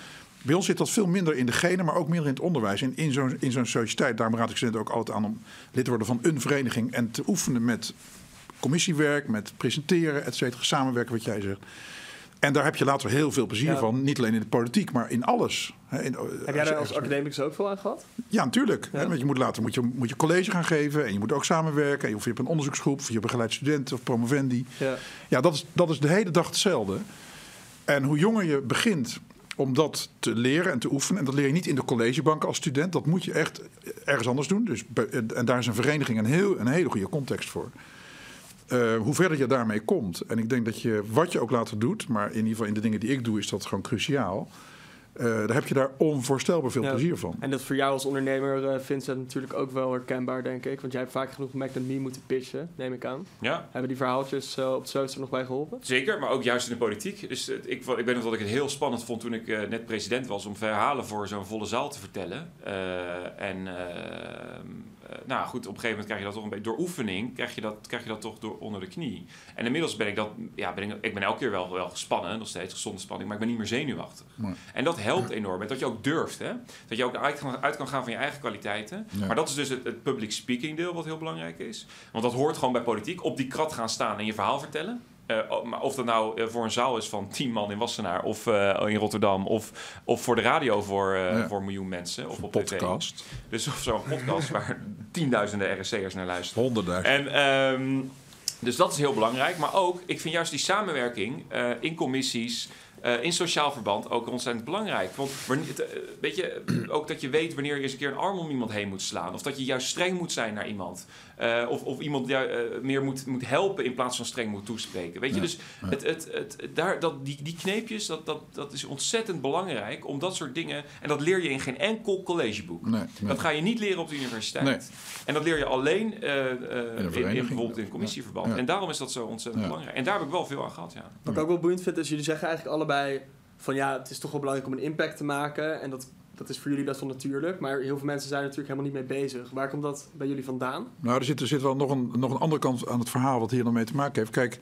Bij 0.43 0.55
ons 0.55 0.67
zit 0.67 0.79
dat 0.79 0.91
veel 0.91 1.07
minder 1.07 1.37
in 1.37 1.47
de 1.47 1.53
genen, 1.53 1.85
maar 1.85 1.95
ook 1.95 2.09
minder 2.09 2.27
in 2.27 2.35
het 2.35 2.43
onderwijs. 2.43 2.83
En 2.83 2.97
in 2.97 3.13
zo'n, 3.13 3.37
in 3.39 3.53
zo'n 3.53 3.67
sociëteit, 3.67 4.17
daarom 4.17 4.37
raad 4.37 4.51
ik 4.51 4.57
studenten 4.57 4.81
ook 4.81 4.97
altijd 4.97 5.17
aan 5.17 5.25
om 5.25 5.41
lid 5.73 5.85
te 5.85 5.91
worden 5.91 6.09
van 6.09 6.19
een 6.23 6.41
vereniging 6.41 6.93
en 6.93 7.11
te 7.11 7.23
oefenen 7.27 7.65
met 7.65 7.95
commissiewerk, 8.61 9.29
met 9.29 9.53
presenteren, 9.57 10.25
et 10.25 10.35
cetera, 10.35 10.63
samenwerken, 10.63 11.13
wat 11.13 11.25
jij 11.25 11.41
zegt. 11.41 11.61
En 12.43 12.53
daar 12.53 12.65
heb 12.65 12.77
je 12.77 12.85
later 12.85 13.11
heel 13.11 13.33
veel 13.33 13.47
plezier 13.47 13.71
Ja. 13.73 13.79
van, 13.79 14.03
niet 14.03 14.19
alleen 14.19 14.35
in 14.35 14.41
de 14.41 14.47
politiek, 14.47 14.93
maar 14.93 15.11
in 15.11 15.25
alles. 15.25 15.75
In- 15.91 16.17
Heb 16.45 16.55
jij 16.55 16.65
daar 16.65 16.77
als 16.77 16.95
academicus 16.95 17.41
ook 17.41 17.55
veel 17.55 17.69
aan 17.71 17.79
gehad? 17.79 18.05
ja, 18.29 18.45
natuurlijk. 18.45 18.89
Ja. 18.93 18.99
Hè, 18.99 19.07
want 19.07 19.19
je 19.19 19.25
moet 19.25 19.39
later 19.39 19.63
moet 19.63 19.75
je, 19.75 19.81
moet 19.95 20.09
je 20.09 20.17
college 20.17 20.51
gaan 20.51 20.65
geven 20.65 21.07
en 21.07 21.13
je 21.13 21.19
moet 21.19 21.33
ook 21.33 21.45
samenwerken. 21.45 22.15
Of 22.15 22.23
je 22.23 22.29
hebt 22.29 22.41
een 22.41 22.47
onderzoeksgroep, 22.47 22.99
of 23.01 23.11
je 23.11 23.21
begeleidt 23.21 23.53
studenten 23.53 23.97
of 23.97 24.03
promovendi. 24.03 24.67
Ja. 24.79 24.95
Ja, 25.29 25.41
dat 25.41 25.55
is, 25.55 25.67
dat 25.73 25.91
is 25.91 26.01
de 26.01 26.09
hele 26.09 26.31
dag 26.31 26.47
hetzelfde. 26.47 26.97
En 27.85 28.03
hoe 28.03 28.19
jonger 28.19 28.45
je 28.45 28.61
begint 28.61 29.19
om 29.57 29.75
dat 29.75 30.09
te 30.19 30.35
leren 30.35 30.73
en 30.73 30.79
te 30.79 30.93
oefenen... 30.93 31.19
en 31.21 31.25
dat 31.25 31.35
leer 31.35 31.47
je 31.47 31.53
niet 31.53 31.67
in 31.67 31.75
de 31.75 31.85
collegebanken 31.85 32.49
als 32.49 32.57
student... 32.57 32.93
dat 32.93 33.07
moet 33.07 33.25
je 33.25 33.33
echt 33.33 33.61
ergens 34.05 34.29
anders 34.29 34.49
doen. 34.49 34.65
Dus, 34.65 34.85
en 35.35 35.45
daar 35.45 35.59
is 35.59 35.67
een 35.67 35.75
vereniging 35.75 36.19
een, 36.19 36.25
heel, 36.25 36.59
een 36.61 36.67
hele 36.67 36.89
goede 36.91 37.09
context 37.09 37.51
voor. 37.51 37.71
Eh, 38.73 38.97
hoe 38.97 39.15
verder 39.15 39.39
je 39.39 39.47
daarmee 39.47 39.81
komt. 39.81 40.21
En 40.21 40.39
ik 40.39 40.49
denk 40.49 40.65
dat 40.65 40.81
je, 40.81 41.03
wat 41.11 41.33
je 41.33 41.41
ook 41.41 41.51
later 41.51 41.79
doet... 41.79 42.09
maar 42.09 42.29
in 42.31 42.37
ieder 42.37 42.49
geval 42.51 42.67
in 42.67 42.75
de 42.75 42.81
dingen 42.81 43.01
die 43.01 43.11
ik 43.11 43.25
doe, 43.25 43.39
is 43.39 43.49
dat 43.49 43.67
gewoon 43.67 43.83
cruciaal... 43.83 44.49
Eh, 45.13 45.25
daar 45.25 45.55
heb 45.55 45.67
je 45.67 45.75
daar 45.75 45.91
onvoorstelbaar 45.99 46.71
veel 46.71 46.83
Ja. 46.83 46.91
plezier 46.91 47.17
van. 47.17 47.35
En 47.41 47.51
dat 47.51 47.61
is 47.61 47.67
voor 47.67 47.77
jou 47.77 47.93
als 47.93 48.05
ondernemer, 48.05 48.69
eh, 48.69 48.81
Vincent, 48.81 49.19
natuurlijk 49.19 49.55
ook 49.55 49.71
wel 49.71 49.93
herkenbaar, 49.93 50.43
denk 50.43 50.65
ik. 50.67 50.81
Want 50.81 50.93
jij 50.93 51.01
hebt 51.01 51.13
vaak 51.13 51.33
genoeg 51.33 51.53
Mac 51.53 51.71
Me 51.75 51.99
moeten 51.99 52.23
pitchen, 52.27 52.71
neem 52.77 52.93
ik 52.93 53.05
aan. 53.05 53.27
Ja, 53.41 53.69
Hebben 53.71 53.89
die 53.89 53.97
verhaaltjes 53.97 54.59
op 54.59 54.81
het 54.81 54.89
Zoos 54.91 55.15
er 55.15 55.21
nog 55.21 55.31
bij 55.31 55.45
geholpen? 55.45 55.79
Zeker, 55.83 56.19
maar 56.19 56.31
ook 56.31 56.43
juist 56.43 56.67
in 56.67 56.73
de 56.73 56.79
politiek. 56.79 57.29
Dus 57.29 57.49
ik, 57.49 57.65
ik 57.65 57.85
weet 57.85 58.15
nog 58.15 58.25
dat 58.25 58.33
ik 58.33 58.39
het 58.39 58.49
heel 58.49 58.69
spannend 58.69 59.05
vond 59.05 59.21
toen 59.21 59.35
ik 59.35 59.49
eh, 59.49 59.69
net 59.69 59.87
president 59.87 60.27
was 60.27 60.47
om 60.47 60.57
verhalen 60.57 61.07
voor 61.07 61.29
zo'n 61.29 61.47
volle 61.47 61.67
zaal 61.67 61.91
te 61.91 61.99
vertellen. 61.99 62.53
Eh, 62.65 63.41
en 63.41 63.67
eh, 63.67 64.55
eh, 65.02 65.02
nou 65.25 65.47
goed, 65.47 65.67
op 65.67 65.75
een 65.75 65.81
gegeven 65.81 65.91
moment 65.91 66.07
krijg 66.07 66.19
je 66.19 66.25
dat 66.25 66.35
toch 66.35 66.45
een 66.45 66.51
beetje 66.51 66.65
door 66.65 66.79
oefening, 66.79 67.35
krijg 67.35 67.55
je 67.55 67.61
dat, 67.61 67.87
krijg 67.87 68.03
je 68.03 68.09
dat 68.09 68.21
toch 68.21 68.39
door 68.39 68.59
onder 68.59 68.81
de 68.81 68.87
knie. 68.87 69.27
En 69.55 69.65
inmiddels 69.65 69.97
ben 69.97 70.07
ik 70.07 70.17
dat, 70.17 70.29
ja, 70.55 70.73
ben 70.73 70.91
ik, 70.91 70.97
ik 71.01 71.15
ben 71.15 71.23
elke 71.23 71.39
keer 71.39 71.51
wel, 71.51 71.73
wel 71.73 71.89
gespannen, 71.89 72.39
nog 72.39 72.49
steeds 72.49 72.75
gezonde 72.75 73.01
spanning, 73.01 73.29
maar 73.29 73.39
ik 73.39 73.45
ben 73.45 73.51
niet 73.51 73.63
meer 73.63 73.79
zenuwachtig. 73.79 74.27
Nee. 74.35 74.55
En 74.75 74.85
dat 74.85 75.03
helpt 75.03 75.31
enorm. 75.31 75.63
En 75.63 75.69
dat 75.69 75.79
je 75.79 75.85
ook 75.85 76.05
durft, 76.05 76.39
hè? 76.39 76.53
Dat 76.87 76.99
je 76.99 77.05
ook 77.05 77.17
uit 77.17 77.39
kan, 77.39 77.57
uit 77.63 77.77
kan 77.77 77.89
gaan 77.89 78.03
van 78.03 78.13
je 78.13 78.19
eigen 78.19 78.41
kwaliteiten. 78.41 79.07
Ja. 79.11 79.27
Maar 79.27 79.37
dat 79.37 79.49
is 79.49 79.55
dus 79.55 79.69
het, 79.69 79.85
het 79.85 80.03
public 80.03 80.33
speaking 80.33 80.77
deel 80.77 80.95
wat 80.95 81.05
heel 81.05 81.19
belangrijk 81.19 81.59
is. 81.59 81.87
Want 82.13 82.25
dat 82.25 82.33
hoort 82.33 82.57
gewoon 82.57 82.73
bij 82.73 82.83
politiek. 82.83 83.25
Op 83.25 83.37
die 83.37 83.47
krat 83.47 83.73
gaan 83.73 83.89
staan 83.89 84.19
en 84.19 84.25
je 84.25 84.35
verhaal 84.35 84.59
vertellen. 84.59 85.03
Eh, 85.39 85.51
o- 85.53 85.65
maar 85.65 85.81
of 85.81 85.95
dat 85.95 86.05
nou 86.05 86.41
eh, 86.43 86.49
voor 86.49 86.65
een 86.65 86.71
zaal 86.71 86.97
is 86.97 87.09
van 87.09 87.29
10 87.29 87.53
man 87.53 87.71
in 87.73 87.79
Wassenaar 87.79 88.23
of 88.23 88.47
eh, 88.47 88.83
in 88.87 88.97
Rotterdam. 88.97 89.47
Of, 89.47 89.73
of 90.05 90.23
voor 90.23 90.35
de 90.37 90.43
radio 90.43 90.83
voor, 90.83 91.17
Ja. 91.17 91.49
voor 91.49 91.59
een 91.59 91.65
miljoen 91.65 91.89
mensen. 91.89 92.29
Of 92.29 92.39
Een 92.39 92.45
op 92.45 92.53
tv. 92.53 92.77
podcast, 92.79 93.25
Dus 93.49 93.67
of 93.69 93.79
zo'n 93.83 94.03
podcast 94.09 94.51
waar 94.51 94.83
tienduizenden 95.13 95.81
RSC'ers 95.81 96.15
naar 96.15 96.27
luisteren. 96.27 96.63
honderdduizend. 96.63 97.27
En, 97.27 97.33
ehm, 97.35 98.01
dus 98.59 98.77
dat 98.77 98.93
is 98.93 98.99
heel 98.99 99.15
belangrijk. 99.15 99.59
Maar 99.59 99.75
ook, 99.75 100.01
ik 100.07 100.21
vind 100.21 100.35
juist 100.35 100.51
die 100.51 100.61
samenwerking 100.61 101.45
in 101.81 101.95
commissies, 101.95 102.69
eh, 103.03 103.23
in 103.23 103.33
sociaal 103.33 103.73
verband 103.73 104.11
ook 104.11 104.29
ontzettend 104.29 104.65
belangrijk. 104.65 105.17
Want 105.17 105.31
eh, 105.49 105.87
weet 106.21 106.37
je, 106.37 106.63
ook 106.89 107.09
dat 107.09 107.21
je 107.21 107.29
weet 107.29 107.55
wanneer 107.55 107.77
je 107.77 107.83
eens 107.83 107.93
een 107.93 107.99
keer 107.99 108.11
een 108.11 108.17
arm 108.17 108.39
om 108.39 108.51
iemand 108.51 108.73
heen 108.73 108.89
moet 108.89 109.03
slaan. 109.03 109.35
Of 109.35 109.43
dat 109.43 109.59
je 109.59 109.65
juist 109.65 109.87
streng 109.89 110.19
moet 110.19 110.33
zijn 110.33 110.55
naar 110.55 110.69
iemand. 110.69 111.07
Eh, 111.37 111.67
of, 111.69 111.83
of 111.83 112.01
iemand 112.01 112.29
jou, 112.29 112.49
eh, 112.49 112.81
meer 112.83 113.03
moet, 113.05 113.27
moet 113.27 113.47
helpen 113.47 113.85
in 113.85 113.95
plaats 113.95 114.17
van 114.17 114.27
streng 114.27 114.51
moet 114.51 114.67
toespreken. 114.67 115.21
Weet 115.21 115.31
je, 115.31 115.37
Ja, 115.37 115.43
dus 115.43 115.59
ja. 115.81 115.89
het, 115.89 116.03
het, 116.03 116.29
het, 116.33 116.69
daar, 116.75 117.01
dat, 117.01 117.25
die, 117.25 117.39
die 117.43 117.57
kneepjes, 117.57 118.07
dat, 118.07 118.27
dat, 118.27 118.43
dat 118.53 118.73
is 118.73 118.85
ontzettend 118.85 119.41
belangrijk 119.41 120.07
om 120.07 120.19
dat 120.19 120.37
soort 120.37 120.55
dingen... 120.55 120.85
En 121.01 121.09
dat 121.09 121.21
leer 121.21 121.43
je 121.43 121.49
in 121.49 121.61
geen 121.61 121.79
enkel 121.79 122.23
collegeboek. 122.23 122.87
Nee, 122.87 123.01
nee. 123.21 123.29
Dat 123.29 123.39
ga 123.39 123.49
je 123.49 123.63
niet 123.63 123.79
leren 123.79 123.99
op 123.99 124.09
de 124.09 124.17
universiteit. 124.17 124.65
Nee. 124.65 124.79
En 125.27 125.35
dat 125.35 125.45
leer 125.45 125.59
je 125.59 125.65
alleen 125.65 126.23
eh, 126.23 126.51
eh, 126.51 126.51
in, 126.51 127.05
in, 127.05 127.13
vereniging. 127.13 127.47
bijvoorbeeld 127.49 127.79
in 127.79 127.89
commissieverband. 127.89 128.47
Ja. 128.47 128.57
En 128.57 128.65
daarom 128.65 128.91
is 128.91 128.99
dat 128.99 129.13
zo 129.13 129.25
ontzettend 129.25 129.65
Ja. 129.65 129.71
belangrijk. 129.71 129.97
En 129.99 130.05
daar 130.05 130.15
heb 130.15 130.25
ik 130.25 130.31
wel 130.31 130.47
veel 130.47 130.65
aan 130.65 130.71
gehad, 130.71 130.93
ja. 130.93 131.11
Wat 131.23 131.35
ik 131.35 131.41
ook 131.41 131.49
wel 131.49 131.59
boeiend 131.59 131.83
vind, 131.83 131.97
is 131.97 132.09
jullie 132.09 132.25
zeggen 132.25 132.49
eigenlijk 132.49 132.77
allebei 132.77 132.92
van 133.57 133.75
ja, 133.75 133.99
het 133.99 134.11
is 134.11 134.19
toch 134.19 134.31
wel 134.31 134.41
belangrijk 134.41 134.73
om 134.73 134.79
een 134.79 134.85
impact 134.85 135.17
te 135.17 135.25
maken. 135.25 135.81
En 135.81 135.91
dat, 135.91 136.07
dat 136.35 136.49
is 136.49 136.59
voor 136.59 136.71
jullie 136.71 136.87
best 136.87 137.01
wel 137.01 137.09
natuurlijk. 137.09 137.61
Maar 137.61 137.81
heel 137.81 137.97
veel 137.97 138.07
mensen 138.07 138.29
zijn 138.29 138.43
natuurlijk 138.43 138.69
helemaal 138.69 138.91
niet 138.91 139.09
mee 139.09 139.19
bezig. 139.19 139.51
Waar 139.51 139.69
komt 139.69 139.83
dat 139.83 140.09
bij 140.13 140.27
jullie 140.27 140.45
vandaan? 140.45 140.87
Nou, 141.01 141.19
er 141.19 141.25
zit, 141.25 141.41
er 141.41 141.47
zit 141.47 141.63
wel 141.63 141.77
nog 141.77 141.91
een, 141.91 142.13
nog 142.17 142.31
een 142.31 142.41
andere 142.41 142.61
kant 142.61 142.89
aan 142.89 142.99
het 142.99 143.11
verhaal 143.11 143.41
wat 143.41 143.51
hier 143.51 143.65
dan 143.65 143.73
mee 143.73 143.85
te 143.85 143.95
maken 143.95 144.19
heeft. 144.19 144.33
Kijk, 144.33 144.59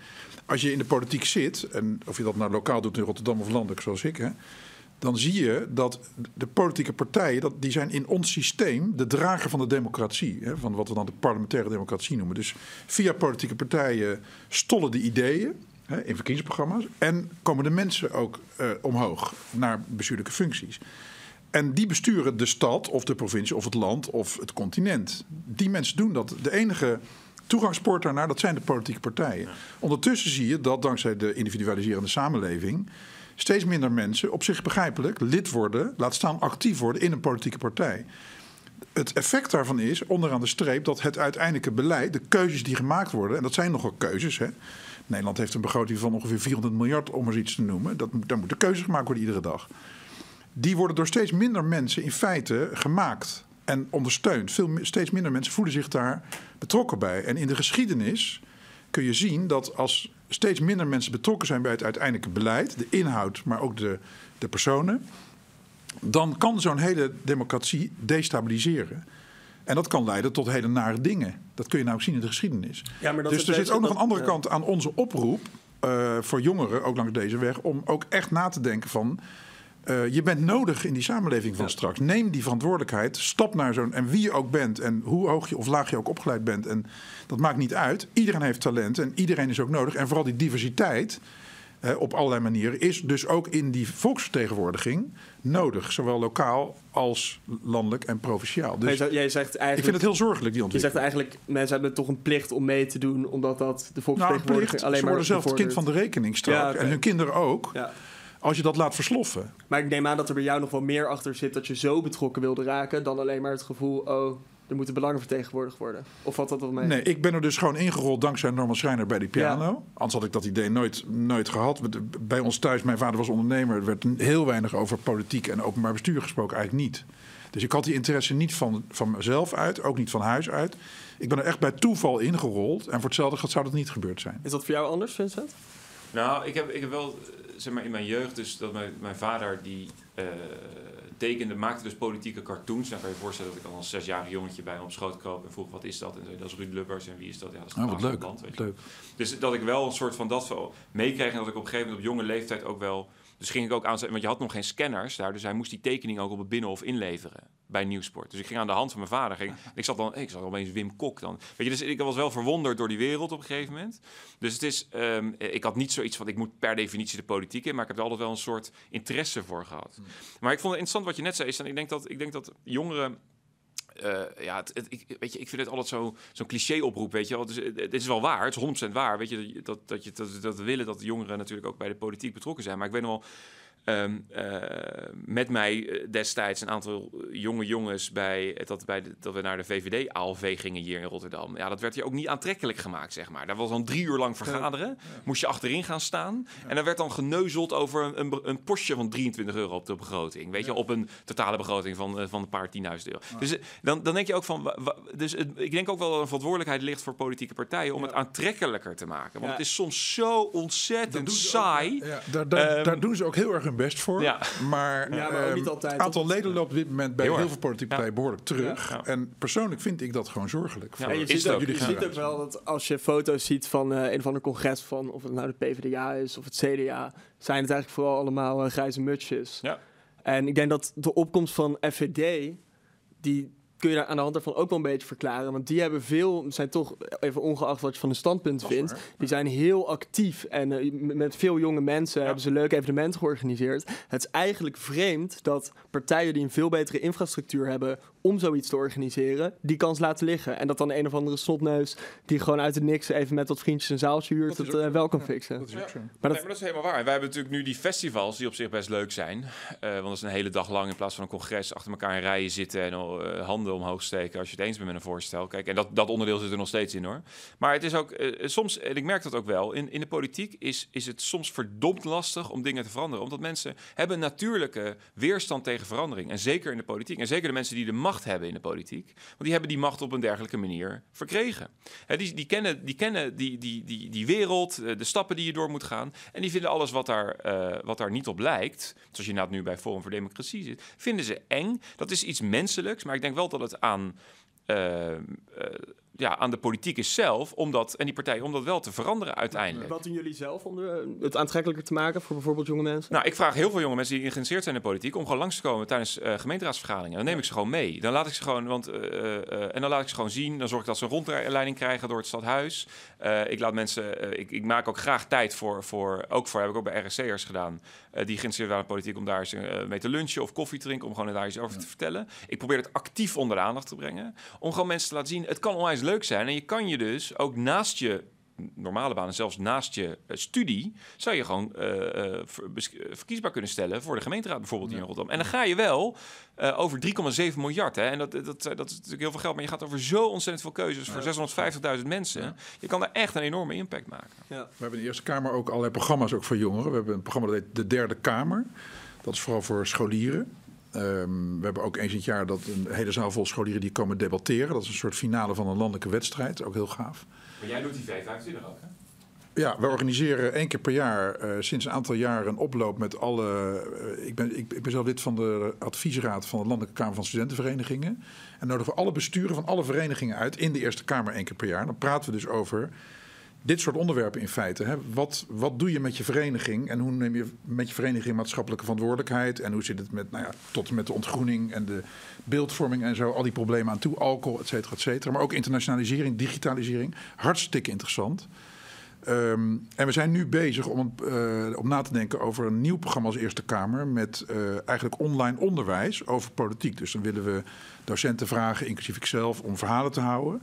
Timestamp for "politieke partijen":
6.47-7.41, 13.13-14.23, 28.61-29.49, 207.15-207.95, 217.59-218.15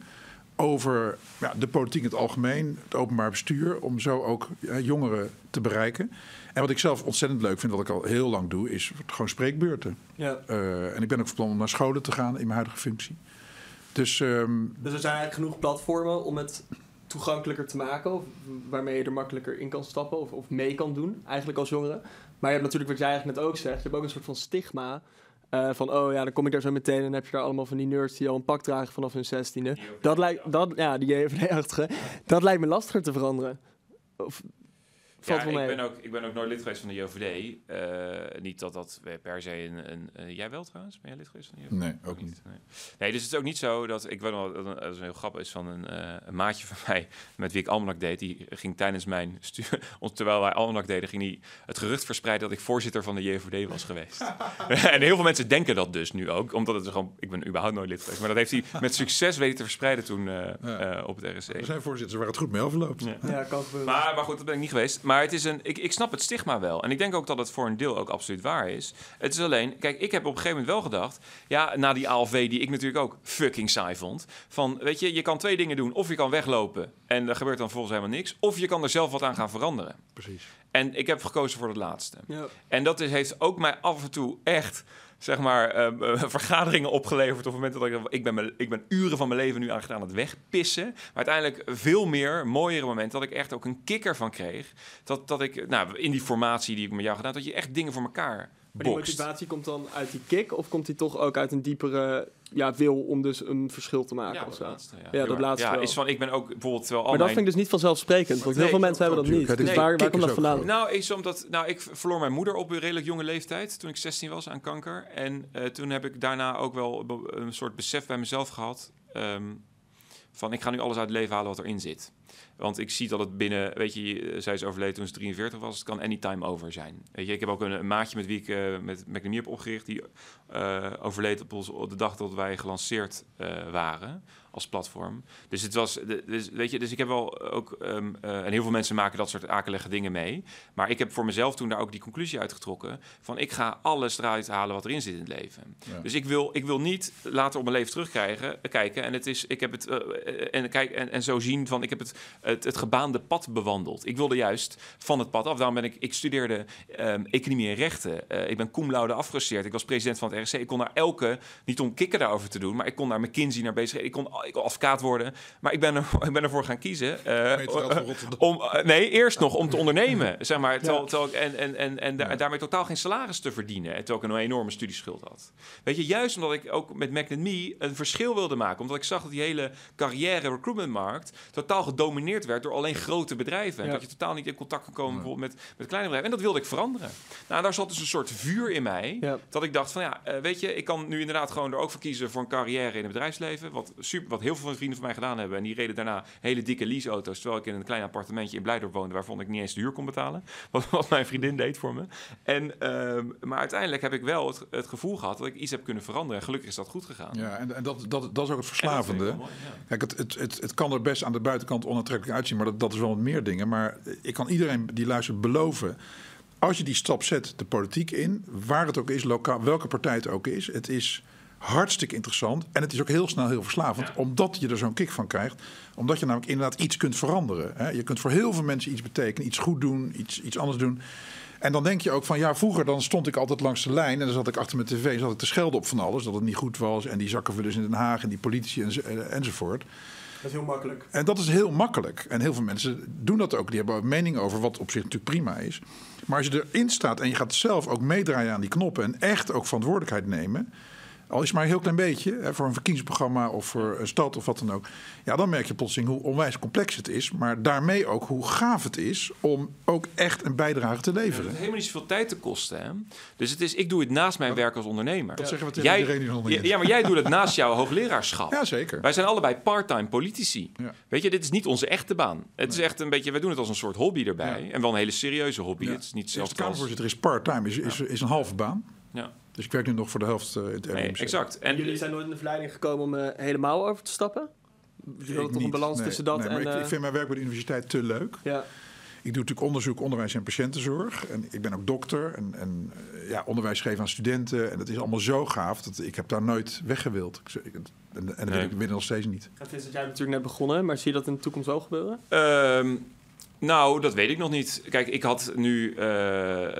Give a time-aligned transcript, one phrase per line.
[0.60, 3.80] Over ja, de politiek in het algemeen, het openbaar bestuur.
[3.80, 4.48] Om zo ook
[4.82, 6.12] jongeren te bereiken.
[6.54, 9.30] En wat ik zelf ontzettend leuk vind, wat ik al heel lang doe, is gewoon
[9.30, 9.98] spreekbeurten.
[10.15, 10.38] Ja.
[10.48, 12.78] Eh, en ik ben ook van plan om naar scholen te gaan in mijn huidige
[12.78, 13.15] functie.
[13.91, 16.63] Dus ehm, Dus er zijn eigenlijk genoeg platformen om het
[17.08, 18.24] toegankelijker te maken, of
[18.70, 22.02] waarmee je er makkelijker in kan stappen of, of mee kan doen, eigenlijk als jongere.
[22.39, 24.26] Maar je hebt natuurlijk wat jij eigenlijk net ook zegt, je hebt ook een soort
[24.26, 25.02] van stigma
[25.50, 27.42] eh, van, oh ja, dan kom ik daar zo meteen en dan heb je daar
[27.42, 29.78] allemaal van die nerds die al een pak dragen vanaf hun zestiende.
[30.02, 31.90] Dat lijkt, dat, ja, die JVD-achtige,
[32.26, 33.60] dat lijkt me lastiger te veranderen.
[34.18, 34.42] Of,
[35.28, 37.56] valt Ja, wel ik ben, ook, ik ben ook nooit lid geweest van de JOVD.
[37.66, 39.92] Eh, niet dat dat per se een...
[39.92, 41.00] een eh, jij wel trouwens?
[41.00, 41.84] Ben jij lid geweest van de JOVD?
[41.84, 42.42] nee, ook niet.
[42.46, 42.58] Nee.
[43.00, 44.12] nee, dus het is ook niet zo dat...
[44.12, 46.78] Ik weet wel, dat is een heel grappig is van een, eh, een maatje van
[46.88, 47.08] mij...
[47.36, 48.20] met wie ik Almanak deed.
[48.20, 49.38] Die ging tijdens mijn...
[49.40, 49.63] stu-
[50.13, 51.10] terwijl wij Almanak deden...
[51.10, 54.22] ging hij het gerucht verspreiden dat ik voorzitter van de JOVD was geweest.
[54.68, 56.54] en heel veel mensen denken dat dus nu ook.
[56.54, 57.16] Omdat het gewoon...
[57.20, 58.20] Ik ben überhaupt nooit lid geweest.
[58.20, 60.80] Maar dat heeft hij met succes weten te verspreiden toen eh, Ja.
[60.98, 61.50] eh, op het RSC.
[61.54, 63.04] Er zijn voorzitters waar het goed mee afloopt.
[63.04, 63.18] Ja.
[63.22, 63.86] Ja, kan gebeuren.
[63.94, 65.02] Maar, maar goed, dat ben ik niet geweest.
[65.04, 66.84] Maar het is een, ik, ik snap het stigma wel.
[66.84, 68.93] En ik denk ook dat het voor een deel ook absoluut waar is.
[69.17, 71.19] Het is alleen, kijk, ik heb op een gegeven moment wel gedacht...
[71.47, 74.25] Ja, na die ALV, die ik natuurlijk ook fucking saai vond...
[74.47, 75.93] Van, weet je, je kan twee dingen doen.
[75.93, 78.36] Of je kan weglopen en er gebeurt dan volgens helemaal niks.
[78.39, 79.95] Of je kan er zelf wat aan gaan veranderen.
[80.13, 80.47] Precies.
[80.71, 82.17] En ik heb gekozen voor het laatste.
[82.27, 82.45] ja.
[82.67, 84.84] En dat is, heeft ook mij af en toe echt,
[85.17, 87.47] zeg maar, ehm, eh, vergaderingen opgeleverd.
[87.47, 89.82] Op het moment dat ik, ik ben, ik ben uren van mijn leven nu aan
[89.82, 90.86] gedaan aan het wegpissen.
[90.86, 94.71] Maar uiteindelijk veel meer, mooiere momenten, dat ik echt ook een kikker van kreeg.
[95.03, 97.73] Dat, dat ik, nou, in die formatie die ik met jou gedaan, dat je echt
[97.73, 101.38] dingen voor elkaar die motivatie komt dan uit die kick of komt die toch ook
[101.38, 104.34] uit een diepere ja, wil om dus een verschil te maken?
[104.34, 104.63] Ja, of dat zo?
[104.63, 104.96] laatste.
[105.12, 105.82] Ja, dat laatste Ja, wel.
[105.82, 108.52] is van, ik ben ook bijvoorbeeld, al Maar dat vind ik dus niet vanzelfsprekend, want
[108.56, 109.48] heel Nee, veel mensen hebben dat niet.
[109.48, 110.66] Dus Het is- waar, waar komt dat vandaan?
[110.66, 113.98] Nou, is omdat, nou, ik verloor mijn moeder op een redelijk jonge leeftijd toen ik
[113.98, 115.04] 16 was aan kanker.
[115.16, 118.92] En eh, toen heb ik daarna ook wel een soort besef bij mezelf gehad.
[119.13, 119.44] ehm,
[120.32, 122.12] van ik ga nu alles uit het leven halen wat erin zit.
[122.58, 125.60] Want ik zie dat het binnen, weet je, eh, zij is overleden toen ze 43
[125.60, 125.76] was.
[125.76, 127.02] Het kan anytime over zijn.
[127.12, 129.48] Weet je, ik heb ook een, een maatje met wie ik uh, met McNamee heb
[129.48, 129.86] opgericht.
[129.86, 130.02] Die
[130.48, 133.26] eh, overleed op, de dag dat wij gelanceerd
[133.72, 134.24] waren
[134.58, 135.24] als platform.
[135.50, 138.52] Dus het was, de- dus, weet je, dus ik heb wel ook, ehm, eh, en
[138.52, 140.43] heel veel mensen maken dat soort akelige dingen mee.
[140.74, 144.17] Maar ik heb voor mezelf toen daar ook die conclusie uitgetrokken van ik ga alles
[144.17, 145.76] eruit halen wat erin zit in het leven.
[145.86, 146.00] Ja.
[146.00, 149.46] Dus ik wil, ik wil niet later op mijn leven terugkrijgen, kijken en het is,
[149.46, 152.13] ik heb het, eh, eh, en, kijk, en, en zo zien van ik heb het,
[152.41, 154.06] het, het gebaande pad bewandeld.
[154.06, 155.58] Ik wilde juist van het pad af.
[155.58, 156.65] Daarom ben ik, ik studeerde
[156.96, 158.30] ehm, economie en rechten.
[158.30, 159.65] Eh, ik ben cum laude afgestudeerd.
[159.65, 160.60] Ik was president van het RC.
[160.60, 163.63] Ik kon naar elke, niet om kikken daarover te doen, maar ik kon naar McKinsey,
[163.63, 163.93] naar BCG.
[163.93, 167.26] Ik kon, ik kon advocaat worden, maar ik ben, er, ik ben ervoor gaan kiezen.
[167.26, 167.68] eh,
[168.38, 170.36] om, eh, nee, eerst nog om te ondernemen.
[170.46, 172.36] Zeg maar, terwijl, terwijl ik, en, en, en, en, da- Ja.
[172.36, 173.96] daarmee totaal geen salaris te verdienen.
[173.96, 175.52] En terwijl ik een enorme studieschuld had.
[175.84, 178.82] Weet je, juist omdat ik ook met Mac Me een verschil wilde maken.
[178.82, 183.84] Omdat ik zag dat die hele carrière recruitmentmarkt totaal gedomineerd werd door alleen grote bedrijven.
[183.84, 186.24] En dat je totaal niet in contact kon komen bijvoorbeeld met, met kleine bedrijven.
[186.24, 187.10] En dat wilde ik veranderen.
[187.48, 189.18] Nou, daar zat dus een soort vuur in mij.
[189.22, 189.38] Ja.
[189.50, 191.92] Dat ik dacht van ja, eh, weet je, ik kan nu inderdaad gewoon er ook
[191.92, 193.72] voor kiezen voor een carrière in het bedrijfsleven.
[193.72, 195.58] Wat, super, wat heel veel vrienden van mij gedaan hebben.
[195.58, 197.40] En die reden daarna hele dikke leaseauto's.
[197.40, 199.13] Terwijl ik in een klein appartementje in Blijdorp woonde.
[199.13, 200.44] Waarvan ik niet eens de huur kon betalen.
[200.72, 202.06] Wat, wat mijn vriendin deed voor me.
[202.44, 205.84] En, ehm, maar uiteindelijk heb ik wel het, het gevoel gehad dat ik iets heb
[205.84, 206.38] kunnen veranderen.
[206.38, 207.32] En gelukkig is dat goed gegaan.
[207.32, 209.24] Ja, en, en dat, dat, dat is ook het verslavende.
[209.24, 209.78] mooi, ja.
[209.88, 212.80] Kijk, het, het, het, het kan er best aan de buitenkant onaantrekkelijk uitzien, maar dat,
[212.80, 213.68] dat is wel wat meer dingen.
[213.68, 215.98] Maar ik kan iedereen die luistert beloven.
[216.60, 220.13] Als je die stap zet de politiek in, waar het ook is, lokaal, welke partij
[220.13, 221.24] het ook is, het is
[221.58, 222.65] Hartstikke interessant.
[222.72, 225.62] En het is ook heel snel heel verslavend, omdat je er zo'n kick van krijgt.
[225.96, 227.72] Omdat je namelijk inderdaad iets kunt veranderen.
[227.76, 227.89] Hè.
[227.89, 231.02] Je kunt voor heel veel mensen iets betekenen, iets goed doen, iets, iets anders doen.
[231.60, 234.20] En dan denk je ook van ja, vroeger dan stond ik altijd langs de lijn
[234.20, 236.34] en dan zat ik achter mijn tv, zat ik te schelden op van alles, dat
[236.34, 239.36] het niet goed was en die zakkenvullers in Den Haag en die politici en, eh,
[239.36, 239.84] enzovoort.
[240.41, 241.06] Dat is heel makkelijk.
[241.10, 242.26] En dat is heel makkelijk.
[242.30, 243.67] En heel veel mensen doen dat ook.
[243.67, 245.82] Die hebben een mening over wat op zich natuurlijk prima is.
[246.26, 249.20] Maar als je erin staat en je gaat zelf ook meedraaien aan die knoppen en
[249.20, 250.74] echt ook verantwoordelijkheid nemen.
[251.28, 254.08] Al is het maar een heel klein beetje, hè, voor een verkiezingsprogramma of voor een
[254.08, 254.88] stad of wat dan ook.
[255.24, 257.32] Ja, dan merk je plotseling hoe onwijs complex het is.
[257.32, 261.44] Maar daarmee ook hoe gaaf het is om ook echt een bijdrage te Het leveren.
[261.44, 262.82] hoeft helemaal niet zoveel tijd te kosten.
[262.82, 262.90] Hè?
[263.36, 265.36] Dus het is, ik doe het naast mijn werk als ondernemer.
[265.36, 267.74] Dat zeggen we tegen Jij, iedereen die niet ja, maar jij doet het naast jouw
[267.74, 268.52] hoogleraarschap.
[268.52, 269.02] Ja, zeker.
[269.02, 270.72] Wij zijn allebei part-time politici.
[270.76, 270.94] Ja.
[271.08, 272.44] Weet je, dit is niet onze echte baan.
[272.56, 274.63] Het is echt een beetje, wij doen het als een soort hobby erbij.
[274.63, 274.72] Ja.
[274.72, 275.88] En wel een hele serieuze hobby.
[275.88, 276.60] Het is niet De zelfs als...
[276.60, 278.86] Kamervoorzitter is part-time, is, is, is een halve baan.
[279.13, 281.17] Ja, Dus ik werk nu nog voor de helft eh, in het nee, RMC.
[281.20, 281.60] exact.
[281.60, 284.48] En jullie zijn nooit in de verleiding gekomen om eh, helemaal over te stappen?
[285.06, 285.72] Je Ik wilt toch een niet.
[285.72, 286.54] balans Nee, tussen dat nee, en...
[286.54, 288.36] maar ik, eh, ik vind mijn werk bij de universiteit te leuk.
[288.43, 288.63] ja.
[289.22, 291.26] Ik doe natuurlijk onderzoek, onderwijs en patiëntenzorg.
[291.28, 292.91] En ik ben ook dokter en, en
[293.28, 294.72] ja, onderwijs geven aan studenten.
[294.72, 297.41] En dat is allemaal zo gaaf dat ik heb daar nooit weggewild.
[297.46, 297.82] Ik, ik- en,
[298.13, 298.46] en dat Nee.
[298.54, 299.50] wil ik binnen nog steeds niet.
[299.58, 301.80] En Vincent, jij bent natuurlijk net begonnen, maar zie je dat in de toekomst wel
[301.80, 302.20] gebeuren?
[302.28, 302.96] Ehm,
[303.60, 304.84] nou, dat weet ik nog niet.
[304.89, 306.06] Kijk, ik had nu eh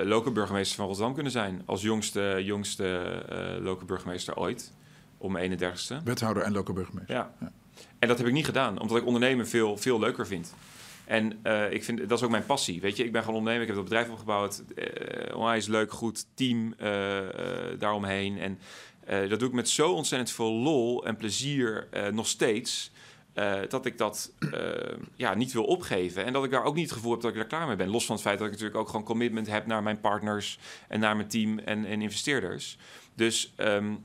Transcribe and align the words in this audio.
lokale 0.04 0.32
burgemeester 0.32 0.76
van 0.76 0.86
Rotterdam 0.86 1.13
kunnen 1.13 1.32
zijn. 1.32 1.62
Als 1.66 1.82
jongste, 1.82 2.42
jongste 2.44 2.98
eh 3.30 3.63
lokale 3.63 3.86
burgemeester 3.86 4.36
ooit. 4.36 4.74
Om 5.18 5.32
mijn 5.32 5.60
31ste. 5.60 6.04
Wethouder 6.04 6.44
en 6.44 6.52
lokale 6.52 6.74
burgemeester. 6.74 7.16
Ja. 7.16 7.34
Ja. 7.40 7.52
En 8.00 8.08
dat 8.08 8.18
heb 8.18 8.28
ik 8.28 8.34
niet 8.34 8.46
gedaan, 8.46 8.80
omdat 8.80 8.98
ik 8.98 9.06
ondernemen 9.06 9.48
veel, 9.48 9.78
veel 9.78 10.00
leuker 10.00 10.28
vind. 10.28 10.54
En 11.06 11.40
eh, 11.44 11.72
ik 11.72 11.84
vind, 11.84 12.10
dat 12.10 12.18
is 12.18 12.24
ook 12.24 12.32
mijn 12.32 12.46
passie. 12.46 12.82
Weet 12.82 12.98
je, 12.98 13.04
ik 13.04 13.12
ben 13.12 13.22
gewoon 13.22 13.38
ondernemer, 13.38 13.68
ik 13.68 13.76
heb 13.76 13.84
dat 13.84 13.90
bedrijf 13.90 14.10
opgebouwd. 14.10 14.63
eh 14.76 15.36
onwijs 15.36 15.68
leuk, 15.68 15.92
goed 15.92 16.26
team 16.34 16.76
daaromheen. 17.80 18.40
En 18.40 18.60
dat 19.30 19.40
doe 19.40 19.48
ik 19.48 19.54
met 19.54 19.70
zo 19.70 19.92
ontzettend 19.92 20.32
veel 20.32 20.52
lol 20.52 21.06
en 21.06 21.16
plezier 21.16 21.88
nog 22.12 22.28
steeds. 22.28 22.92
Eh, 23.38 23.60
dat 23.69 23.86
ik 23.86 23.97
dat 23.97 24.32
eh, 24.52 24.97
ja, 25.15 25.34
niet 25.34 25.54
wil 25.54 25.63
opgeven. 25.63 26.26
En 26.26 26.34
dat 26.34 26.43
ik 26.43 26.52
daar 26.52 26.63
ook 26.63 26.76
niet 26.76 26.86
het 26.86 26.93
gevoel 26.93 27.12
heb 27.12 27.21
dat 27.21 27.32
ik 27.32 27.38
daar 27.38 27.47
klaar 27.47 27.67
mee 27.67 27.76
ben. 27.76 27.89
Los 27.89 28.06
van 28.06 28.15
het 28.15 28.23
feit 28.23 28.38
dat 28.38 28.47
ik 28.47 28.54
natuurlijk 28.54 28.80
ook 28.80 28.89
gewoon 28.89 29.06
commitment 29.06 29.47
heb 29.47 29.65
naar 29.65 29.84
mijn 29.84 30.00
partners 30.00 30.60
en 30.88 31.00
naar 31.00 31.15
mijn 31.15 31.28
team 31.28 31.60
en, 31.60 31.86
en 31.86 32.02
investeerders. 32.02 32.78
Dus 33.15 33.54
ehm, 33.56 33.95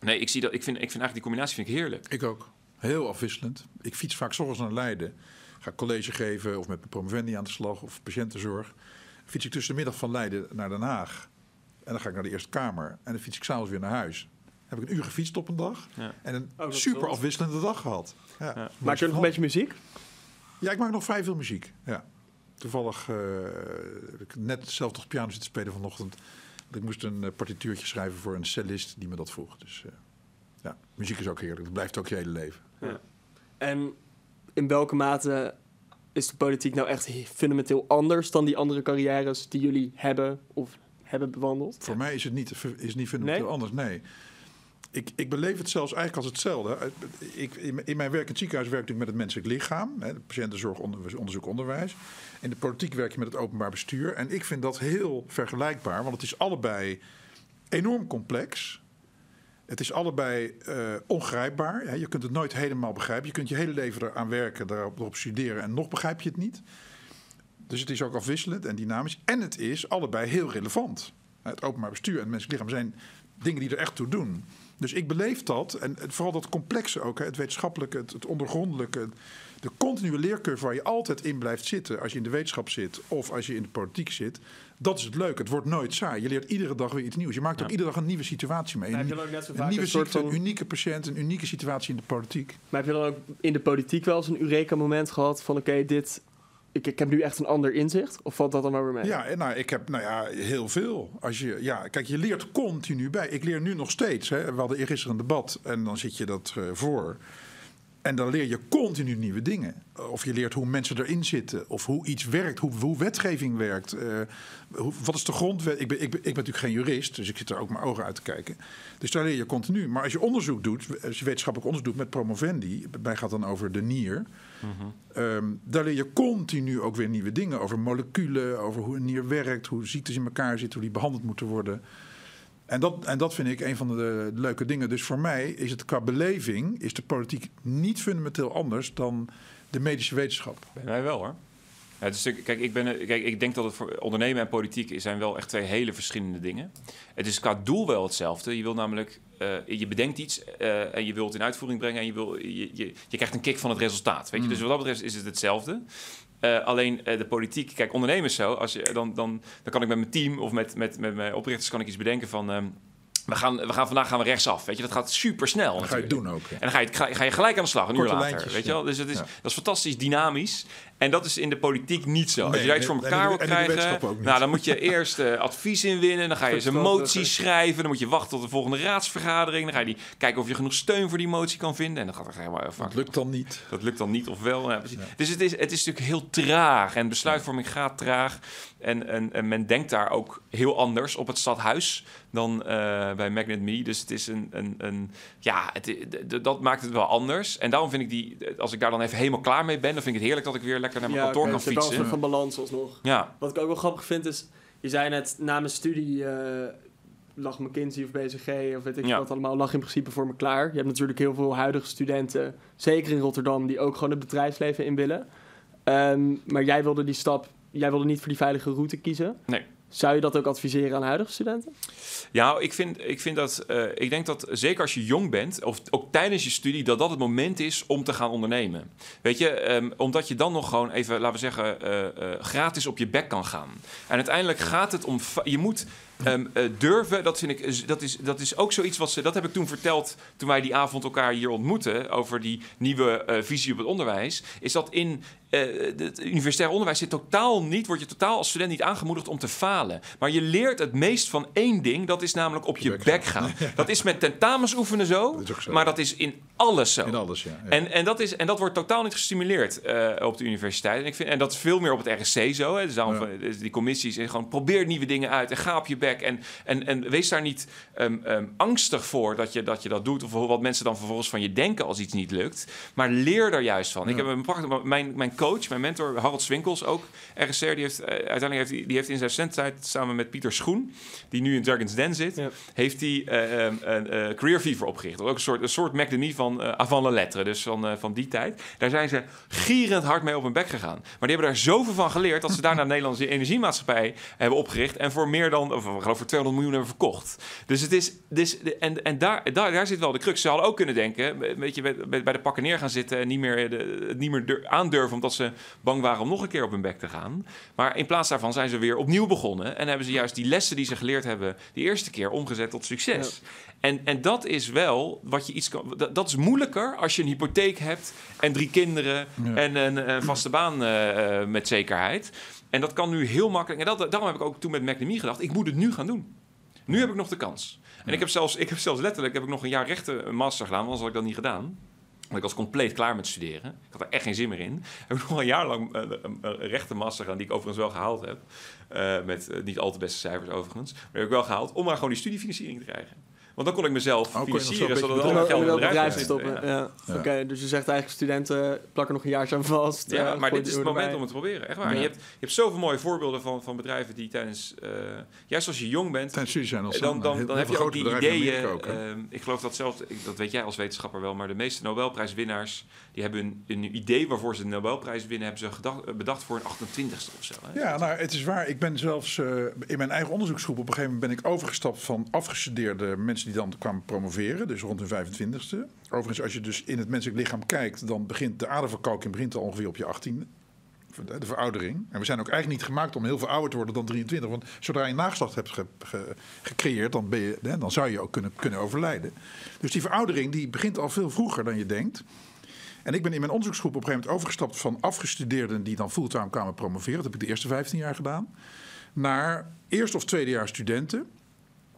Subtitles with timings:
[0.00, 2.08] nee, ik, zie dat, ik, vind, ik vind eigenlijk die combinatie vind ik heerlijk.
[2.08, 2.50] Ik ook.
[2.76, 3.66] Heel afwisselend.
[3.80, 5.14] Ik fiets vaak 's ochtends naar Leiden.
[5.58, 8.74] Ga college geven of met mijn promovendi aan de slag of patiëntenzorg.
[9.24, 11.28] Fiets ik tussen de middag van Leiden naar Den Haag.
[11.84, 12.98] En dan ga ik naar de Eerste Kamer.
[13.04, 14.28] En dan fiets ik s'avonds weer naar huis.
[14.66, 15.88] Heb ik een uur gefietst op een dag.
[15.94, 16.14] Ja.
[16.22, 18.14] En een is super afwisselende dag gehad.
[18.38, 18.52] Ja.
[18.56, 18.70] Ja.
[18.78, 19.74] Maak je nog een beetje muziek?
[20.60, 21.72] Ja, ik maak nog vrij veel muziek.
[21.84, 22.04] Ja.
[22.54, 23.16] Toevallig eh,
[24.10, 26.16] heb ik net zelf toch piano zitten spelen vanochtend.
[26.72, 29.56] Ik moest een eh, partituurtje schrijven voor een cellist die me dat vroeg.
[29.56, 29.92] Dus eh,
[30.62, 31.64] ja, muziek is ook heerlijk.
[31.64, 32.60] Dat blijft ook je hele leven.
[33.58, 33.92] En
[34.52, 35.54] in welke mate
[36.12, 40.78] is de politiek nou echt fundamenteel anders dan die andere carrières die jullie hebben of
[41.02, 41.76] hebben bewandeld?
[41.80, 43.52] Voor mij is het niet, is niet fundamenteel Nee?
[43.52, 43.72] anders.
[43.72, 44.02] Nee.
[44.90, 46.90] Ik, ik beleef het zelfs eigenlijk als hetzelfde.
[47.18, 49.94] Ik, in mijn- werk in het ziekenhuis werk ik met het menselijk lichaam.
[50.00, 51.96] Hè, patiëntenzorg, onder- onderzoek, onderwijs.
[52.40, 54.12] In de politiek werk je met het openbaar bestuur.
[54.14, 56.02] En ik vind dat heel vergelijkbaar.
[56.02, 57.00] Want het is allebei
[57.68, 58.82] enorm complex.
[59.66, 61.82] Het is allebei eh, ongrijpbaar.
[61.86, 61.94] Hè.
[61.94, 63.26] Je kunt het nooit helemaal begrijpen.
[63.26, 65.62] Je kunt je hele leven eraan werken, daarop, erop studeren...
[65.62, 66.62] en nog begrijp je het niet.
[67.66, 69.20] Dus het is ook afwisselend en dynamisch.
[69.24, 71.12] En het is allebei heel relevant.
[71.42, 72.94] Het openbaar bestuur en het menselijk lichaam zijn
[73.42, 74.44] dingen die er echt toe doen.
[74.76, 79.08] Dus ik beleef dat, en vooral dat complexe ook, hè, het wetenschappelijke, het, het ondergrondelijke,
[79.60, 83.00] de continue leercurve waar je altijd in blijft zitten als je in de wetenschap zit
[83.08, 84.38] of als je in de politiek zit.
[84.76, 85.42] Dat is het leuke.
[85.42, 86.22] Het wordt nooit saai.
[86.22, 87.34] Je leert iedere dag weer iets nieuws.
[87.34, 88.90] Je maakt ook iedere dag een nieuwe situatie mee.
[88.90, 90.28] Een, heb je ook net een nieuwe een soort ziekte, van...
[90.28, 92.58] een unieke patiënt, een unieke situatie in de politiek.
[92.68, 95.84] Maar heb je dan ook in de politiek wel eens een Eureka-moment gehad van oké,
[95.84, 96.20] dit...
[96.72, 98.22] Ik, heb nu echt een ander inzicht?
[98.22, 99.04] Of valt dat dan maar weer mee?
[99.04, 101.10] Ja, nou, ik heb nou ja, heel veel.
[101.20, 103.28] Als je, ja, kijk, je leert continu bij.
[103.28, 104.28] Ik leer nu nog steeds.
[104.28, 104.52] Hè.
[104.52, 107.16] We hadden eergisteren een debat en dan zit je dat eh, voor.
[108.08, 109.74] En dan leer je continu nieuwe dingen.
[110.10, 111.70] Of je leert hoe mensen erin zitten.
[111.70, 112.58] Of hoe iets werkt.
[112.58, 113.92] Hoe, hoe wetgeving werkt.
[113.92, 114.20] eh,
[114.74, 115.80] hoe, wat is de grondwet?
[115.80, 117.16] Ik ben, ik, ben, ik ben natuurlijk geen jurist.
[117.16, 118.56] Dus ik zit er ook mijn ogen uit te kijken.
[118.98, 119.88] Dus daar leer je continu.
[119.88, 120.86] Maar als je onderzoek doet.
[121.04, 122.86] Als je wetenschappelijk onderzoek doet met promovendi.
[123.00, 124.24] Bij gaat dan over de nier.
[125.12, 129.28] Ehm, daar leer je continu ook weer nieuwe dingen over moleculen, over hoe een nier
[129.28, 131.82] werkt, hoe ziektes in elkaar zitten, hoe die behandeld moeten worden.
[132.68, 134.88] En dat, en dat vind ik een van de leuke dingen.
[134.88, 139.28] Dus voor mij is het qua beleving, is de politiek niet fundamenteel anders dan
[139.70, 140.66] de medische wetenschap.
[140.72, 141.34] Bij mij wel hoor.
[142.00, 145.18] Ja, natuurlijk- kijk, ik ben, kijk, ik denk dat het voor ondernemen en politiek zijn
[145.18, 146.72] wel echt twee hele verschillende dingen.
[147.14, 148.56] Het is qua doel wel hetzelfde.
[148.56, 152.00] Je wil namelijk, eh, je bedenkt iets eh, en je wilt het in uitvoering brengen
[152.00, 154.30] en je, wil, je, je, je krijgt een kick van het resultaat.
[154.30, 154.46] Weet je?
[154.46, 154.52] Mm.
[154.52, 155.82] Dus wat dat betreft is het hetzelfde.
[156.40, 159.88] Eh, alleen eh, de politiek, kijk, ondernemers zo, als je, dan, dan, dan kan ik
[159.88, 162.50] met mijn team of met, met, met mijn oprichters kan ik iets bedenken van.
[162.50, 162.64] ehm,
[163.26, 164.64] we gaan, we gaan, vandaag gaan we rechtsaf.
[164.64, 165.78] Weet je, dat gaat super snel.
[165.78, 166.40] Dat ga je doen ook.
[166.50, 168.30] En dan ga je, ga, ga je gelijk aan de slag, een Korte uur later.
[168.30, 168.82] lijntjes, weet je wel?
[168.82, 169.20] Dus het is, Ja.
[169.20, 170.66] dat is fantastisch dynamisch.
[170.98, 172.46] En dat is in de politiek niet zo.
[172.46, 174.24] Als je daar iets voor elkaar wil krijgen, wetenschap ook niet.
[174.24, 176.28] nou, dan moet je eerst eh, advies inwinnen.
[176.28, 177.82] Dan ga je eens een motie schrijven.
[177.82, 179.64] Dan moet je wachten tot de volgende raadsvergadering.
[179.64, 181.98] Dan ga je die, kijken of je genoeg steun voor die motie kan vinden.
[181.98, 183.60] En dan gaat er helemaal vaak Dat lukt dan niet.
[183.70, 184.70] dat lukt dan niet of wel.
[184.70, 184.98] Ja, precies.
[185.16, 186.94] Dus het is, het is natuurlijk heel traag.
[186.94, 188.38] En besluitvorming gaat traag.
[188.78, 193.30] En, en, en men denkt daar ook heel anders op het stadhuis dan eh, bij
[193.30, 193.82] Magnet Me.
[193.82, 194.48] Dus het is een...
[194.50, 195.96] een, een ja, het,
[196.42, 197.58] dat maakt het wel anders.
[197.58, 198.36] En daarom vind ik die...
[198.58, 199.94] Als ik daar dan even helemaal klaar mee ben...
[199.94, 201.66] dan vind ik het heerlijk dat ik weer lekker naar mijn kantoor oké, kan dus
[201.66, 201.94] een fietsen.
[201.96, 202.98] soort van balans alsnog.
[203.02, 204.46] Ja, Wat ik ook wel grappig vind is,
[204.80, 206.74] je zei net na mijn studie eh,
[207.34, 209.18] lag McKinsey of BCG of weet ik Ja.
[209.18, 210.66] wat allemaal, lag in principe voor me klaar.
[210.68, 214.84] Je hebt natuurlijk heel veel huidige studenten, zeker in Rotterdam, die ook gewoon het bedrijfsleven
[214.84, 215.26] in willen.
[215.84, 219.36] Ehm, maar jij wilde die stap, jij wilde niet voor die veilige route kiezen.
[219.46, 219.62] Nee.
[219.88, 221.74] Zou je dat ook adviseren aan huidige studenten?
[222.32, 223.58] Ja, ik vind, ik vind dat.
[223.58, 226.98] eh, ik denk dat zeker als je jong bent, of ook tijdens je studie, dat
[226.98, 228.90] dat het moment is om te gaan ondernemen.
[229.22, 232.86] Weet je, ehm, omdat je dan nog gewoon even, laten we zeggen, eh, eh, gratis
[232.86, 233.68] op je bek kan gaan.
[234.06, 235.20] En uiteindelijk gaat het om.
[235.44, 235.86] Je moet.
[236.24, 239.44] Eh, durven, dat vind ik, dat is, dat is ook zoiets wat ze, dat heb
[239.44, 243.72] ik toen verteld toen wij die avond elkaar hier ontmoetten over die nieuwe eh, visie
[243.72, 245.60] op het onderwijs, is dat in eh,
[245.96, 249.48] het universitair onderwijs zit totaal niet, word je totaal als student niet aangemoedigd om te
[249.48, 250.00] falen.
[250.18, 253.24] Maar je leert het meest van één ding, dat is namelijk op je bek bek
[253.24, 253.52] gaan.
[253.74, 257.04] Dat is met tentamens oefenen zo, Dat maar dat is in alles zo.
[257.04, 257.60] In alles, ja.
[257.64, 257.70] ja.
[257.70, 259.80] En, en, dat is, en dat wordt totaal niet gestimuleerd
[260.22, 261.00] op de universiteit.
[261.00, 262.76] En, ik vind, en dat is veel meer op het RSC zo.
[262.76, 262.86] Hè.
[262.86, 263.26] Dus daarom Ja.
[263.38, 264.16] dus die commissies.
[264.16, 266.07] En gewoon probeer nieuwe dingen uit en ga op je bek.
[266.16, 270.04] En, en, en wees daar niet ehm, ehm, angstig voor dat je, dat je dat
[270.04, 270.22] doet.
[270.22, 272.66] Of wat mensen dan vervolgens van je denken als iets niet lukt.
[272.94, 274.08] Maar leer er juist van.
[274.08, 277.04] Ik heb een prachtig, mijn, mijn coach, mijn mentor Harold Swinkels ook.
[277.36, 280.94] RSC, die heeft, eh, uiteindelijk heeft, die heeft in zijn studententijd samen met Pieter Schoen.
[281.28, 282.36] Die nu in Dragon's Den zit.
[282.36, 282.50] Ja.
[282.74, 285.20] Heeft hij een eh, Career Fever opgericht.
[285.20, 285.92] Ook een soort, een soort
[286.34, 287.44] van avant la lettre.
[287.44, 288.62] Dus van, van die tijd.
[288.78, 290.98] Daar zijn ze gierend hard mee op hun bek gegaan.
[290.98, 292.42] Maar die hebben daar zoveel van geleerd...
[292.42, 294.96] dat ze daarna de Nederlandse Energiemaatschappij hebben opgericht...
[294.96, 297.44] en voor meer dan, of, ik geloof voor 200 miljoen hebben verkocht.
[297.66, 298.12] Dus het is...
[298.28, 300.40] Dus, de- en en daar, daar, daar zit wel de crux.
[300.40, 301.50] Ze hadden ook kunnen denken...
[301.50, 301.82] een beetje
[302.22, 303.18] bij, de pakken neer gaan zitten...
[303.18, 305.14] en niet meer, de, het niet meer dur- aandurven...
[305.14, 307.46] omdat ze bang waren om nog een keer op hun bek te gaan.
[307.74, 309.76] Maar in plaats daarvan zijn ze weer opnieuw begonnen...
[309.78, 311.56] en hebben ze juist die lessen die ze geleerd hebben...
[311.72, 313.40] die eerste keer omgezet tot succes.
[313.80, 315.94] En, en dat is wel wat je iets kan.
[315.96, 319.54] Dat, dat is moeilijker als je een hypotheek hebt en drie kinderen Ja.
[319.54, 322.30] en een, een vaste baan eh, eh, met zekerheid.
[322.70, 323.80] En dat kan nu heel makkelijk.
[323.80, 326.06] En dat, daarom heb ik ook toen met McNamee gedacht: ik moet het nu gaan
[326.06, 326.36] doen.
[326.84, 327.80] Nu heb ik nog de kans.
[328.04, 330.34] En ik heb zelfs, ik heb zelfs letterlijk heb ik nog een jaar rechten een
[330.34, 331.78] master gedaan, want anders had ik dat niet gedaan.
[332.20, 333.70] Want ik was compleet klaar met studeren.
[333.70, 334.82] Ik had er echt geen zin meer in.
[335.06, 337.84] Heb ik nog een jaar lang eh, een, een rechten master gedaan, die ik overigens
[337.84, 338.40] wel gehaald heb.
[338.88, 340.92] Eh, met eh, niet al te beste cijfers overigens.
[340.92, 343.16] Maar die heb ik wel gehaald om maar gewoon die studiefinanciering te krijgen.
[343.58, 346.52] Want dan kon ik mezelf Oh, financieren, zodat het ook geld in het bedrijf stoppen.
[346.66, 346.90] Ja.
[347.06, 347.14] Ja.
[347.14, 350.10] Oké, dus je zegt eigenlijk studenten plakken nog een jaar aan vast.
[350.10, 351.14] Ja, eh, maar dit is het moment erbij.
[351.14, 351.68] om het te proberen.
[351.68, 351.88] Echt waar.
[351.92, 351.96] Ja.
[351.96, 354.74] Je, hebt, je hebt zoveel mooie voorbeelden van, van bedrijven die tijdens...
[354.82, 354.88] eh,
[355.46, 357.92] juist als je jong bent, Tijdens studie zijn dan, dan, dan heel heb je ook
[357.92, 358.66] die grote bedrijven in ideeën.
[358.66, 361.54] Ook, ehm, ik geloof dat zelfs, ik- dat weet jij als wetenschapper wel, maar de
[361.54, 362.86] meeste Nobelprijswinnaars,
[363.18, 366.42] die hebben een, een idee waarvoor ze de Nobelprijs winnen, hebben ze gedacht, eh, bedacht
[366.42, 367.54] voor een 28ste of zo.
[367.62, 367.80] Hè?
[367.80, 368.68] Ja, nou, het is waar.
[368.68, 369.46] Ik ben zelfs eh,
[369.86, 373.56] in mijn eigen onderzoeksgroep op een gegeven moment ben ik overgestapt van afgestudeerde mensen die
[373.56, 375.76] dan kwamen promoveren, dus rond hun 25ste.
[376.10, 379.62] Overigens, als je dus in het menselijk lichaam kijkt, dan begint de aderverkalking begint al
[379.62, 380.46] ongeveer op je 18e.
[381.38, 382.06] De veroudering.
[382.10, 384.50] En we zijn ook eigenlijk niet gemaakt om heel veel ouder te worden dan 23.
[384.50, 388.32] Want zodra je nageslacht hebt ge- ge- gecreëerd, dan, ben je, dan zou je ook
[388.32, 389.32] kunnen, kunnen overlijden.
[389.80, 392.22] Dus die veroudering die begint al veel vroeger dan je denkt.
[393.08, 396.10] En ik ben in mijn onderzoeksgroep op een gegeven moment overgestapt van afgestudeerden die dan
[396.10, 397.14] fulltime kwamen promoveren.
[397.14, 398.48] Dat heb ik de eerste 15 jaar gedaan.
[399.12, 401.26] Naar eerste of tweede jaar studenten.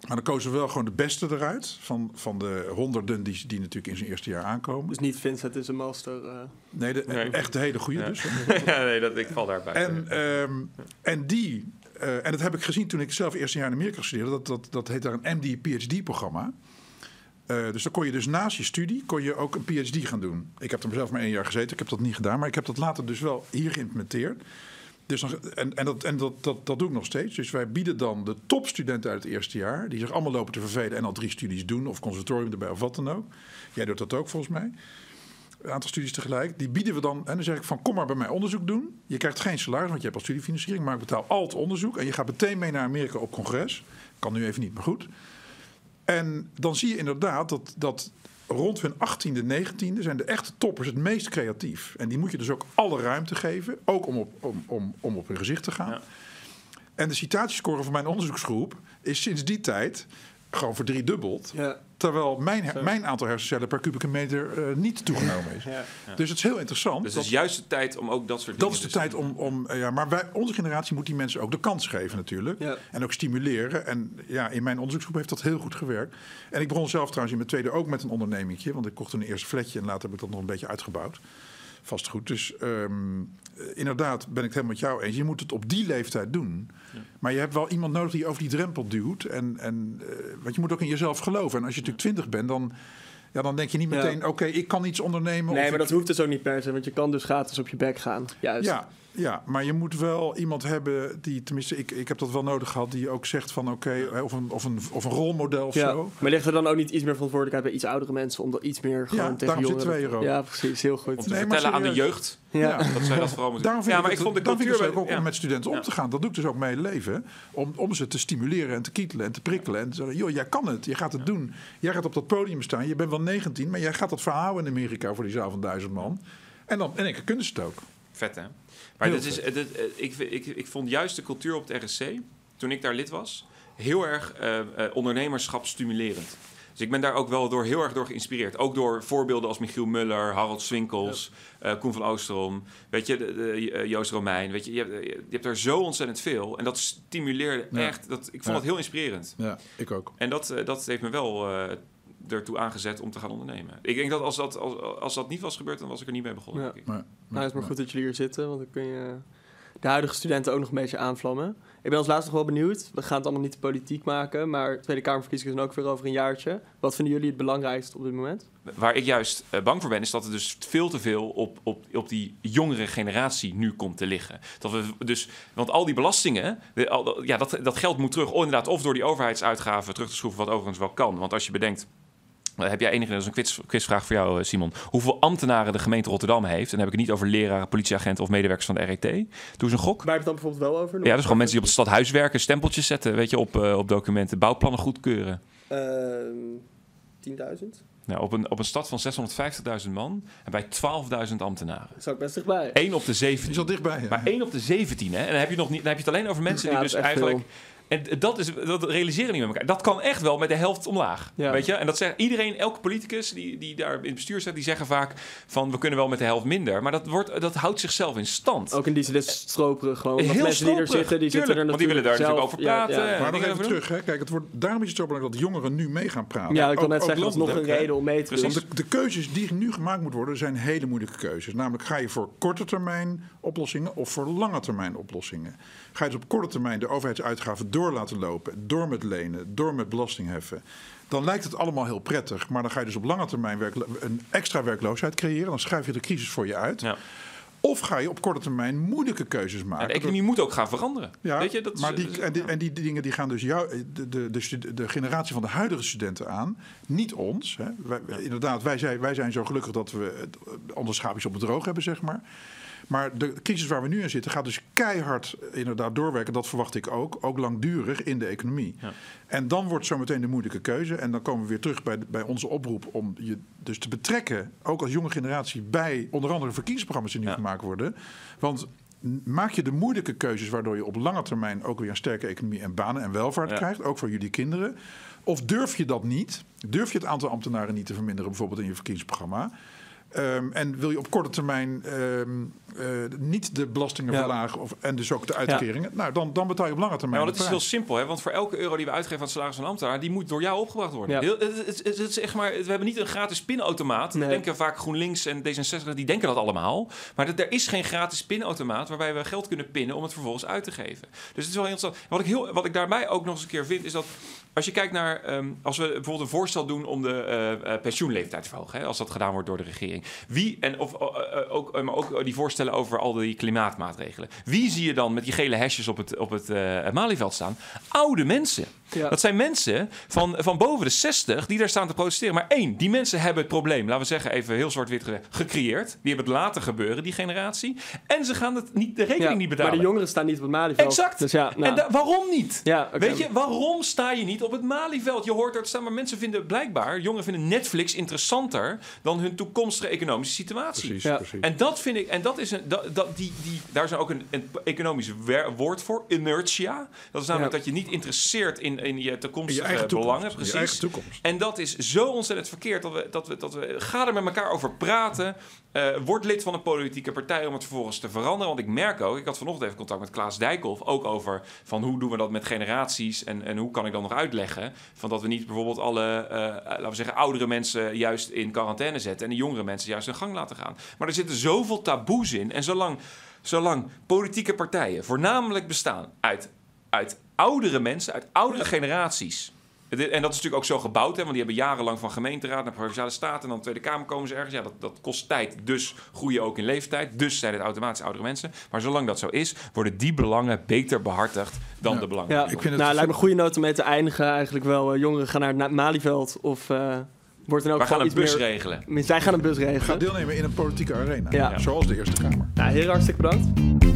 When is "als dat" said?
154.20-154.58, 155.00-155.28, 318.86-319.10